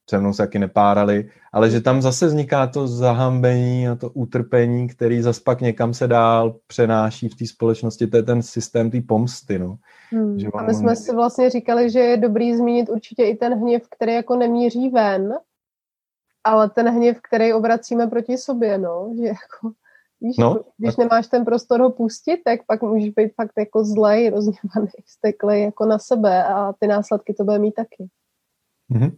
se 0.10 0.20
mnou 0.20 0.34
se 0.34 0.44
taky 0.44 0.60
nepárali, 0.60 1.30
ale 1.54 1.70
že 1.70 1.82
tam 1.82 2.02
zase 2.02 2.26
vzniká 2.26 2.68
to 2.68 2.88
zahambení 2.88 3.88
a 3.88 3.96
to 3.96 4.10
utrpení, 4.10 4.88
který 4.88 5.22
zase 5.22 5.42
pak 5.46 5.62
někam 5.62 5.94
se 5.94 6.08
dál 6.08 6.56
přenáší 6.68 7.30
v 7.30 7.36
té 7.36 7.48
společnosti, 7.48 8.08
to 8.08 8.18
je 8.18 8.24
ten 8.24 8.44
systém 8.44 8.92
té 8.92 9.02
pomsty, 9.02 9.60
no. 9.60 9.78
Hmm. 10.12 10.40
Že 10.40 10.48
a 10.48 10.64
my 10.64 10.74
jsme 10.74 10.96
si 10.96 11.16
vlastně 11.16 11.50
říkali, 11.50 11.90
že 11.90 12.00
je 12.00 12.18
dobrý 12.18 12.56
zmínit 12.56 12.90
určitě 12.90 13.24
i 13.24 13.36
ten 13.36 13.54
hněv, 13.54 13.84
který 13.90 14.14
jako 14.14 14.36
nemíří 14.36 14.90
ven, 14.90 15.34
ale 16.44 16.70
ten 16.70 16.90
hněv, 16.90 17.18
který 17.30 17.54
obracíme 17.54 18.08
proti 18.08 18.38
sobě, 18.38 18.78
no, 18.78 19.14
že 19.18 19.28
jako 19.28 19.74
Víš, 20.24 20.38
no, 20.38 20.60
když 20.78 20.96
tak... 20.96 20.98
nemáš 20.98 21.28
ten 21.28 21.46
prostor 21.46 21.82
ho 21.82 21.92
pustit, 21.92 22.38
tak 22.46 22.60
pak 22.68 22.82
můžeš 22.82 23.10
být 23.10 23.34
fakt 23.36 23.52
jako 23.58 23.86
zlej, 23.86 24.30
rozněvaný, 24.30 24.92
steklej 25.06 25.64
jako 25.64 25.86
na 25.86 26.00
sebe 26.00 26.44
a 26.44 26.74
ty 26.74 26.88
následky 26.88 27.34
to 27.34 27.44
bude 27.44 27.60
mít 27.60 27.72
taky. 27.72 28.08
Mm-hmm. 28.92 29.12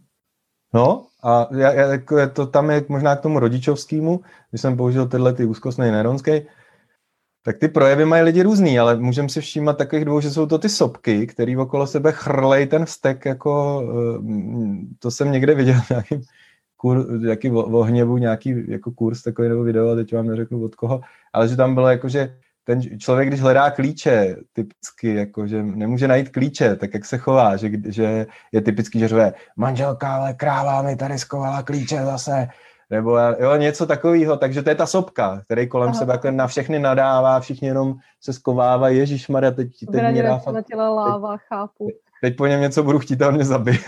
No 0.74 1.06
a 1.22 1.48
já, 1.56 1.72
já, 1.72 1.86
jako 1.86 2.28
to 2.28 2.46
tam 2.46 2.70
je 2.70 2.84
možná 2.88 3.16
k 3.16 3.20
tomu 3.20 3.38
rodičovskému, 3.38 4.20
když 4.50 4.60
jsem 4.60 4.76
použil 4.76 5.08
tyhle 5.08 5.32
ty 5.32 5.44
úzkostný 5.44 5.90
neronský, 5.90 6.32
tak 7.42 7.58
ty 7.58 7.68
projevy 7.68 8.04
mají 8.04 8.22
lidi 8.22 8.42
různý, 8.42 8.78
ale 8.78 8.96
můžeme 8.96 9.28
si 9.28 9.40
všímat 9.40 9.78
takových 9.78 10.04
dvou, 10.04 10.20
že 10.20 10.30
jsou 10.30 10.46
to 10.46 10.58
ty 10.58 10.68
sopky, 10.68 11.26
který 11.26 11.56
okolo 11.56 11.86
sebe 11.86 12.12
chrlej 12.12 12.66
ten 12.66 12.84
vztek, 12.84 13.24
jako 13.24 13.82
eh, 13.82 14.96
to 14.98 15.10
jsem 15.10 15.32
někde 15.32 15.54
viděl 15.54 15.80
nějaký, 15.90 16.26
kur, 16.76 17.20
nějaký 17.20 17.50
o, 17.50 18.18
nějaký 18.18 18.70
jako 18.70 18.90
kurz 18.90 19.22
takový 19.22 19.48
nebo 19.48 19.62
video, 19.62 19.88
a 19.88 19.94
teď 19.94 20.14
vám 20.14 20.26
neřeknu 20.26 20.64
od 20.64 20.74
koho, 20.74 21.00
ale 21.32 21.48
že 21.48 21.56
tam 21.56 21.74
bylo 21.74 21.88
jako, 21.88 22.08
že 22.08 22.36
ten 22.66 22.98
člověk, 22.98 23.28
když 23.28 23.40
hledá 23.40 23.70
klíče, 23.70 24.36
typicky, 24.52 25.14
jako, 25.14 25.46
že 25.46 25.62
nemůže 25.62 26.08
najít 26.08 26.28
klíče, 26.28 26.76
tak 26.76 26.94
jak 26.94 27.04
se 27.04 27.18
chová, 27.18 27.56
že, 27.56 27.70
že 27.86 28.26
je 28.52 28.60
typický, 28.60 28.98
že 28.98 29.08
řve, 29.08 29.32
manželka, 29.56 30.14
ale 30.14 30.34
kráva 30.34 30.82
mi 30.82 30.96
tady 30.96 31.18
skovala 31.18 31.62
klíče 31.62 32.04
zase, 32.04 32.48
nebo 32.90 33.18
jo, 33.18 33.56
něco 33.56 33.86
takového, 33.86 34.36
takže 34.36 34.62
to 34.62 34.68
je 34.68 34.74
ta 34.74 34.86
sopka, 34.86 35.40
který 35.44 35.68
kolem 35.68 35.88
Aha. 35.88 35.98
sebe 35.98 36.12
jako 36.12 36.30
na 36.30 36.46
všechny 36.46 36.78
nadává, 36.78 37.40
všichni 37.40 37.68
jenom 37.68 37.94
se 38.20 38.32
skovávají, 38.32 38.98
Ježíš 38.98 39.28
Maria, 39.28 39.50
teď, 39.50 39.68
teď 39.92 40.02
mě 40.10 40.22
dá 40.22 40.38
fakt, 40.38 40.64
láva, 40.74 41.32
teď, 41.32 41.40
chápu. 41.48 41.88
Teď 42.22 42.36
po 42.36 42.46
něm 42.46 42.60
něco 42.60 42.82
budu 42.82 42.98
chtít 42.98 43.22
a 43.22 43.30
mě 43.30 43.44
zabije. 43.44 43.78